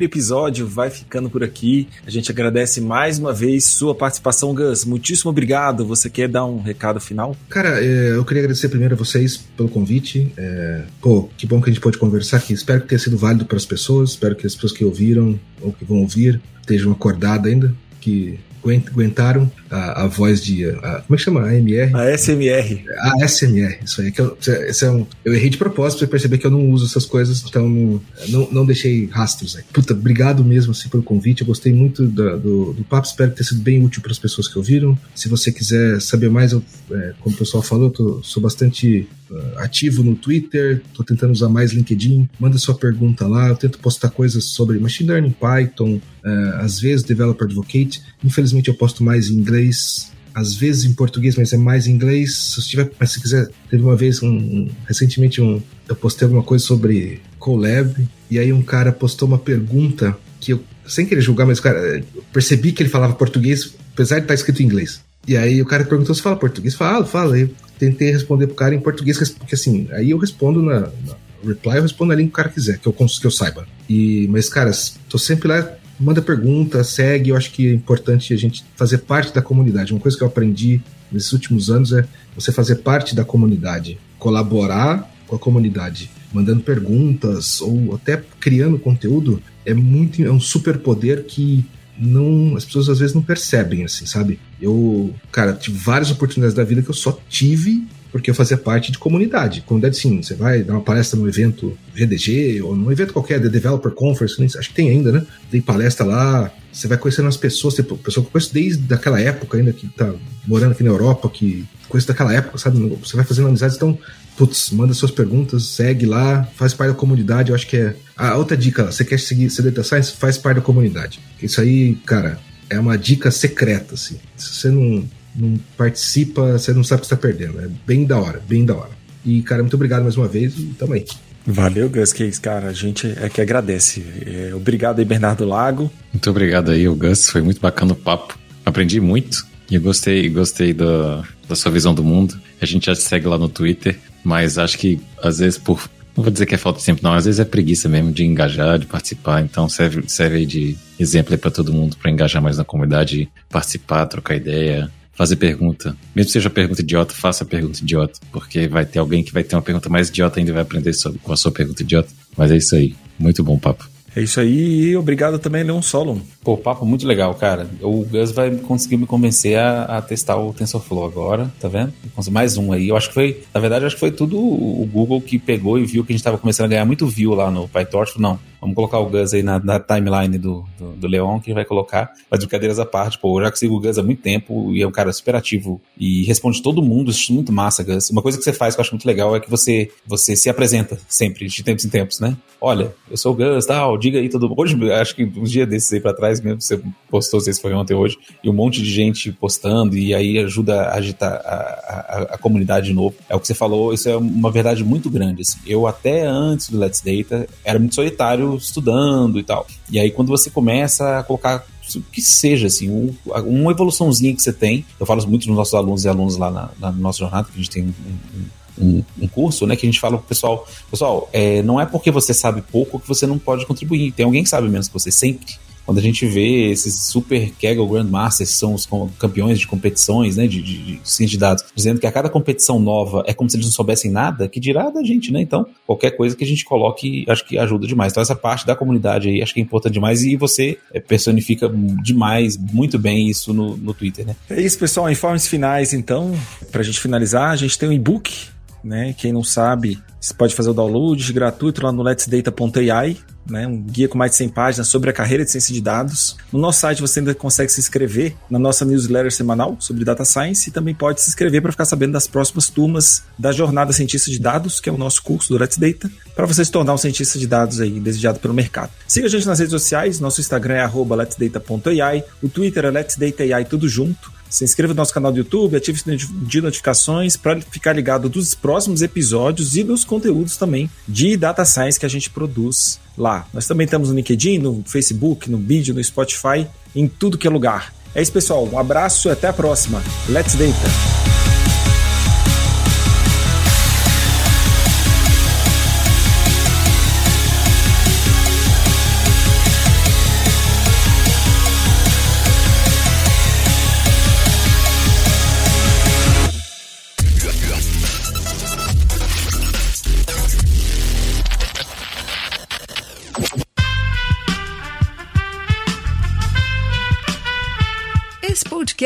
[0.00, 1.88] episódio vai ficando por aqui.
[2.06, 4.84] A gente agradece mais uma vez sua participação, Gus.
[4.84, 5.84] Muitíssimo obrigado.
[5.86, 7.36] Você quer dar um recado final?
[7.48, 10.32] Cara, é, eu queria agradecer primeiro a vocês pelo convite.
[10.36, 12.52] É, pô, que bom que a gente pode conversar aqui.
[12.52, 14.10] Espero que tenha sido válido para as pessoas.
[14.10, 18.38] Espero que as pessoas que ouviram ouviram ou que vão ouvir estejam acordados ainda, que
[18.64, 20.64] aguentaram a, a voz de.
[20.64, 21.40] A, como é que chama?
[21.40, 21.94] A AMR?
[21.94, 22.84] A SMR.
[23.00, 24.12] A SMR, isso aí.
[24.12, 26.86] Que eu, esse é um, eu errei de propósito pra perceber que eu não uso
[26.86, 29.64] essas coisas, então não, não, não deixei rastros aí.
[29.72, 31.42] Puta, obrigado mesmo assim, pelo convite.
[31.42, 34.48] Eu gostei muito da, do, do papo, espero ter sido bem útil para as pessoas
[34.48, 34.98] que ouviram.
[35.14, 39.08] Se você quiser saber mais, eu, é, como o pessoal falou, eu tô, sou bastante
[39.30, 42.28] uh, ativo no Twitter, tô tentando usar mais LinkedIn.
[42.38, 47.04] Manda sua pergunta lá, eu tento postar coisas sobre machine learning, Python, uh, às vezes
[47.04, 48.02] developer advocate.
[48.22, 52.36] Infelizmente eu posto mais em inglês, às vezes em português, mas é mais em inglês.
[52.36, 56.64] Se tiver, se quiser, teve uma vez um, um, recentemente um, eu postei alguma coisa
[56.64, 61.60] sobre Colab e aí um cara postou uma pergunta que eu sem querer julgar, mas
[61.60, 62.02] cara,
[62.32, 65.02] percebi que ele falava português, apesar de estar escrito em inglês.
[65.26, 67.38] E aí o cara perguntou se fala português, fala, fala.
[67.38, 71.76] Eu tentei responder pro cara em português, porque assim, aí eu respondo na, na reply,
[71.76, 73.66] eu respondo ali que o cara quiser, que eu, que eu saiba.
[73.88, 74.70] E, mas, cara,
[75.08, 77.30] tô sempre lá manda pergunta, segue.
[77.30, 79.92] Eu acho que é importante a gente fazer parte da comunidade.
[79.92, 80.80] Uma coisa que eu aprendi
[81.10, 82.04] nesses últimos anos é
[82.34, 89.42] você fazer parte da comunidade, colaborar com a comunidade, mandando perguntas ou até criando conteúdo
[89.64, 91.64] é muito é um super poder que
[91.98, 94.38] não, as pessoas às vezes não percebem, assim, sabe?
[94.60, 98.90] Eu, cara, tive várias oportunidades da vida que eu só tive porque eu fazia parte
[98.90, 99.62] de comunidade.
[99.62, 103.48] Comunidade, sim, você vai dar uma palestra no evento GDG ou num evento qualquer, The
[103.48, 105.26] Developer Conference, acho que tem ainda, né?
[105.50, 109.20] Tem palestra lá, você vai conhecendo as pessoas, tem pessoa que eu conheço desde aquela
[109.20, 110.14] época ainda, que tá
[110.46, 112.78] morando aqui na Europa, que conheço daquela época, sabe?
[113.02, 113.98] Você vai fazendo amizades, então,
[114.36, 117.96] putz, manda suas perguntas, segue lá, faz parte da comunidade, eu acho que é.
[118.16, 121.20] A outra dica, você quer seguir ser Data Science, faz parte da comunidade.
[121.42, 122.38] Isso aí, cara,
[122.70, 124.18] é uma dica secreta, assim.
[124.36, 125.04] Se você não
[125.38, 127.60] não participa, você não sabe o que está perdendo.
[127.60, 128.90] É bem da hora, bem da hora.
[129.24, 131.04] E, cara, muito obrigado mais uma vez e tamo aí.
[131.46, 132.68] Valeu, Gus Case, cara.
[132.68, 134.04] A gente é que agradece.
[134.26, 135.90] É, obrigado aí, Bernardo Lago.
[136.12, 137.30] Muito obrigado aí, o Gus.
[137.30, 138.38] Foi muito bacana o papo.
[138.66, 142.38] Aprendi muito e gostei, gostei da, da sua visão do mundo.
[142.60, 145.88] A gente já segue lá no Twitter, mas acho que às vezes por.
[146.14, 147.14] Não vou dizer que é falta de tempo, não.
[147.14, 149.40] Às vezes é preguiça mesmo de engajar, de participar.
[149.40, 153.30] Então serve, serve aí de exemplo aí para todo mundo, para engajar mais na comunidade,
[153.48, 155.96] participar, trocar ideia, fazer pergunta.
[156.14, 158.20] Mesmo que seja pergunta idiota, faça pergunta idiota.
[158.30, 160.92] Porque vai ter alguém que vai ter uma pergunta mais idiota ainda e vai aprender
[160.92, 162.08] sobre, com a sua pergunta idiota.
[162.36, 162.94] Mas é isso aí.
[163.18, 163.90] Muito bom papo.
[164.16, 166.18] É isso aí e obrigado também, Leon Solon.
[166.42, 167.68] Pô, papo muito legal, cara.
[167.82, 171.92] O Gus vai conseguir me convencer a, a testar o TensorFlow agora, tá vendo?
[172.30, 172.88] Mais um aí.
[172.88, 175.84] Eu acho que foi, na verdade, acho que foi tudo o Google que pegou e
[175.84, 178.20] viu que a gente tava começando a ganhar muito view lá no PyTorch.
[178.20, 181.64] Não, vamos colocar o Gus aí na, na timeline do, do, do, Leon, que vai
[181.64, 182.12] colocar.
[182.30, 184.86] Mas brincadeiras à parte, pô, eu já consigo o Gus há muito tempo e é
[184.86, 187.10] um cara super ativo e responde todo mundo.
[187.10, 188.10] Isso é muito massa, Gus.
[188.10, 190.48] Uma coisa que você faz que eu acho muito legal é que você, você se
[190.48, 192.36] apresenta sempre, de tempos em tempos, né?
[192.60, 194.60] Olha, eu sou o Gus, tal, diga aí todo mundo.
[194.60, 197.60] Hoje, acho que uns dias desses aí pra trás mesmo, você postou, não sei se
[197.60, 201.32] foi ontem ou hoje, e um monte de gente postando, e aí ajuda a agitar
[201.32, 203.14] a, a, a, comunidade de novo.
[203.28, 205.42] É o que você falou, isso é uma verdade muito grande.
[205.42, 205.58] Assim.
[205.66, 209.66] Eu até antes do Let's Data era muito solitário estudando e tal.
[209.90, 211.64] E aí quando você começa a colocar
[211.96, 213.14] o que seja, assim, um,
[213.46, 214.84] uma evoluçãozinha que você tem.
[215.00, 217.56] Eu falo muito nos nossos alunos e alunos lá na, na nossa jornada, que a
[217.56, 217.94] gente tem
[218.78, 221.86] um, um, um, curso, né, que a gente fala pro pessoal, pessoal, é, não é
[221.86, 224.12] porque você sabe pouco que você não pode contribuir.
[224.12, 225.56] Tem alguém que sabe menos que você sempre.
[225.88, 228.86] Quando a gente vê esses super Kaggle Grandmasters, que são os
[229.18, 232.78] campeões de competições, né, de, de, de ciência de dados, dizendo que a cada competição
[232.78, 235.40] nova é como se eles não soubessem nada, que dirá da gente, né?
[235.40, 238.12] Então, qualquer coisa que a gente coloque, acho que ajuda demais.
[238.12, 241.72] Então, essa parte da comunidade aí, acho que é importante demais e você é, personifica
[242.02, 244.36] demais, muito bem isso no, no Twitter, né?
[244.50, 245.10] É isso, pessoal.
[245.10, 246.38] Informes finais, então,
[246.70, 248.57] pra gente finalizar, a gente tem um e-book
[248.88, 249.12] né?
[249.12, 253.16] Quem não sabe, você pode fazer o download gratuito lá no letsdata.ai,
[253.46, 253.66] né?
[253.66, 256.36] Um guia com mais de 100 páginas sobre a carreira de ciência de dados.
[256.52, 260.68] No nosso site você ainda consegue se inscrever na nossa newsletter semanal sobre data science
[260.68, 264.38] e também pode se inscrever para ficar sabendo das próximas turmas da jornada cientista de
[264.38, 267.38] dados, que é o nosso curso do Let's Data, para você se tornar um cientista
[267.38, 268.90] de dados aí desejado pelo mercado.
[269.06, 273.88] Siga a gente nas redes sociais, nosso Instagram é letsdata.ai, o Twitter é letsdata.ai tudo
[273.88, 274.37] junto.
[274.48, 278.28] Se inscreva no nosso canal do YouTube, ative o sininho de notificações para ficar ligado
[278.28, 283.46] dos próximos episódios e dos conteúdos também de Data Science que a gente produz lá.
[283.52, 287.50] Nós também estamos no LinkedIn, no Facebook, no vídeo, no Spotify, em tudo que é
[287.50, 287.92] lugar.
[288.14, 288.66] É isso, pessoal.
[288.66, 290.02] Um abraço e até a próxima.
[290.28, 291.27] Let's Data!